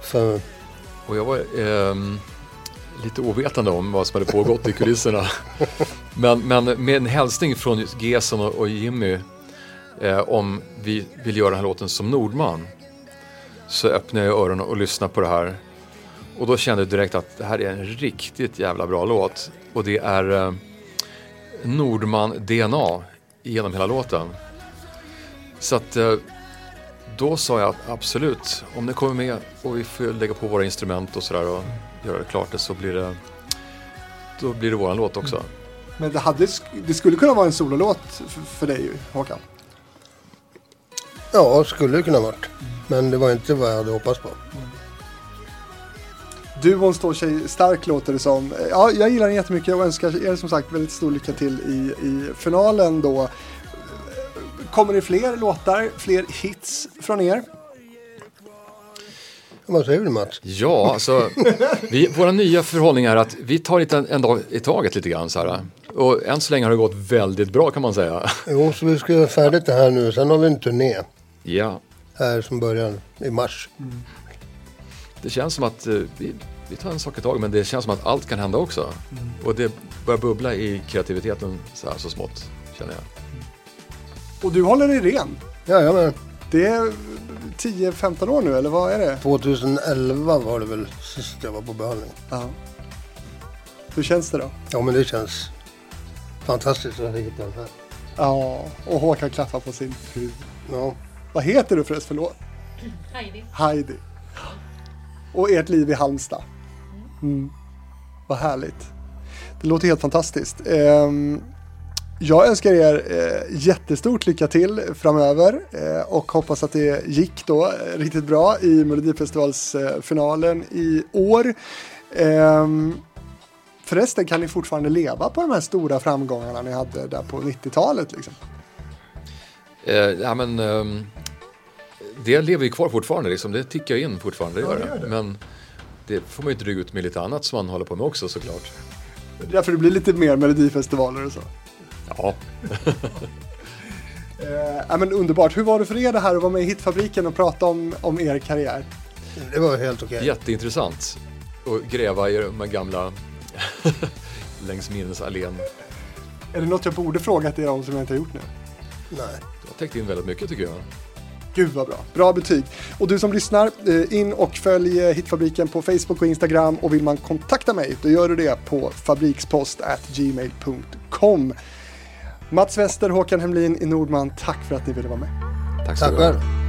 [0.04, 0.40] Så,
[1.08, 2.20] Och jag var ehm,
[3.04, 5.26] lite ovetande om vad som hade pågått i kulisserna.
[6.16, 9.20] Men, men med en hälsning från Gesson och, och Jimmy
[10.02, 12.68] eh, om vi vill göra den här låten som Nordman
[13.68, 15.56] så öppnade jag öronen och lyssnade på det här.
[16.40, 19.52] Och då kände jag direkt att det här är en riktigt jävla bra låt.
[19.74, 20.54] Och det är eh,
[21.64, 23.04] Nordman-DNA
[23.44, 24.30] genom hela låten.
[25.60, 26.14] Så att eh,
[27.18, 30.66] då sa jag att absolut, om det kommer med och vi får lägga på våra
[30.66, 31.64] instrument och sådär och
[32.06, 33.16] göra det klart det så blir det
[34.40, 35.44] då blir det våran låt också.
[35.98, 36.48] Men det, hade,
[36.88, 39.40] det skulle kunna vara en sololåt för, för dig Håkan.
[41.32, 42.50] ja, skulle det kunna varit.
[42.88, 44.30] Men det var inte vad jag hade hoppats på.
[46.64, 48.54] Duon står sig stark låter det som.
[48.70, 52.08] Ja, jag gillar den jättemycket och önskar er som sagt väldigt stor lycka till i,
[52.08, 53.30] i finalen då.
[54.72, 57.44] Kommer det fler låtar, fler hits från er?
[59.66, 60.40] Vad säger du Mats?
[60.44, 61.30] Ja, alltså
[61.92, 65.10] vi, våra nya förhållning är att vi tar lite en, en dag i taget lite
[65.10, 65.60] grann så här.
[65.96, 68.30] Och än så länge har det gått väldigt bra kan man säga.
[68.48, 70.12] Jo, så vi ska göra färdigt det här nu.
[70.12, 70.96] Sen har vi en turné
[71.44, 71.80] Ja,
[72.14, 73.70] här som börjar i mars.
[75.22, 76.34] det känns som att eh, vi,
[76.70, 78.94] vi tar en sak i taget men det känns som att allt kan hända också.
[79.44, 79.72] Och det
[80.06, 83.04] börjar bubbla i kreativiteten så här så smått känner jag.
[84.46, 85.38] Och du håller dig ren.
[85.66, 86.14] Jajamän.
[86.52, 86.94] Det är
[87.58, 89.18] 10-15 år nu eller vad är det?
[89.18, 92.12] 2011 var det väl sist jag var på behandling.
[92.30, 92.50] Ja.
[93.96, 94.52] Hur känns det då?
[94.72, 95.50] Ja, men det känns
[96.46, 97.68] fantastiskt att hitta den här.
[98.18, 100.30] Ja, och Håkan klappar på sin fru.
[100.72, 100.94] Ja,
[101.34, 102.08] Vad heter du förresten?
[102.08, 102.36] Förlåt.
[103.14, 103.44] Heidi.
[103.52, 103.96] Heidi.
[105.34, 106.44] Och ert liv i Halmstad.
[107.22, 107.50] Mm.
[108.28, 108.94] Vad härligt.
[109.62, 110.68] Det låter helt fantastiskt.
[110.68, 111.42] Ehm,
[112.20, 117.66] jag önskar er eh, jättestort lycka till framöver eh, och hoppas att det gick då
[117.66, 121.54] eh, riktigt bra i Melodifestivalsfinalen i år.
[122.16, 122.94] Ehm,
[123.84, 128.12] förresten, kan ni fortfarande leva på de här stora framgångarna ni hade där på 90-talet?
[128.12, 128.34] Liksom?
[130.22, 131.06] Ja, men, ehm,
[132.26, 133.52] det lever ju kvar fortfarande, liksom.
[133.52, 134.62] det tickar in fortfarande.
[134.62, 135.08] Det gör det.
[135.08, 135.38] Men
[136.08, 138.30] det får man ju dryga ut med lite annat som man håller på med också
[138.30, 138.72] såklart.
[139.40, 141.42] Det är Därför det blir lite mer Melodifestivaler och så.
[142.18, 142.36] Ja,
[144.44, 145.58] Eh, men underbart.
[145.58, 147.96] Hur var det för er det här att vara med i Hitfabriken och prata om,
[148.02, 148.86] om er karriär?
[149.54, 150.26] det var helt okej.
[150.26, 151.18] jätteintressant
[151.66, 153.14] att gräva i de gamla
[154.68, 155.58] längs minnesallén.
[156.54, 158.40] Är det något jag borde frågat er om som jag inte har gjort nu?
[159.10, 159.36] Nej.
[159.62, 160.74] Du har täckt in väldigt mycket tycker jag.
[161.56, 161.96] Gud vad bra.
[162.14, 162.64] Bra betyg.
[163.00, 166.76] Och du som lyssnar, eh, in och följ eh, Hitfabriken på Facebook och Instagram.
[166.76, 171.54] Och vill man kontakta mig, då gör du det på fabrikspost@gmail.com.
[172.50, 175.30] Mats Wester, Håkan Hemlin i Nordman, tack för att ni ville vara med.
[175.88, 176.63] Tack så själv.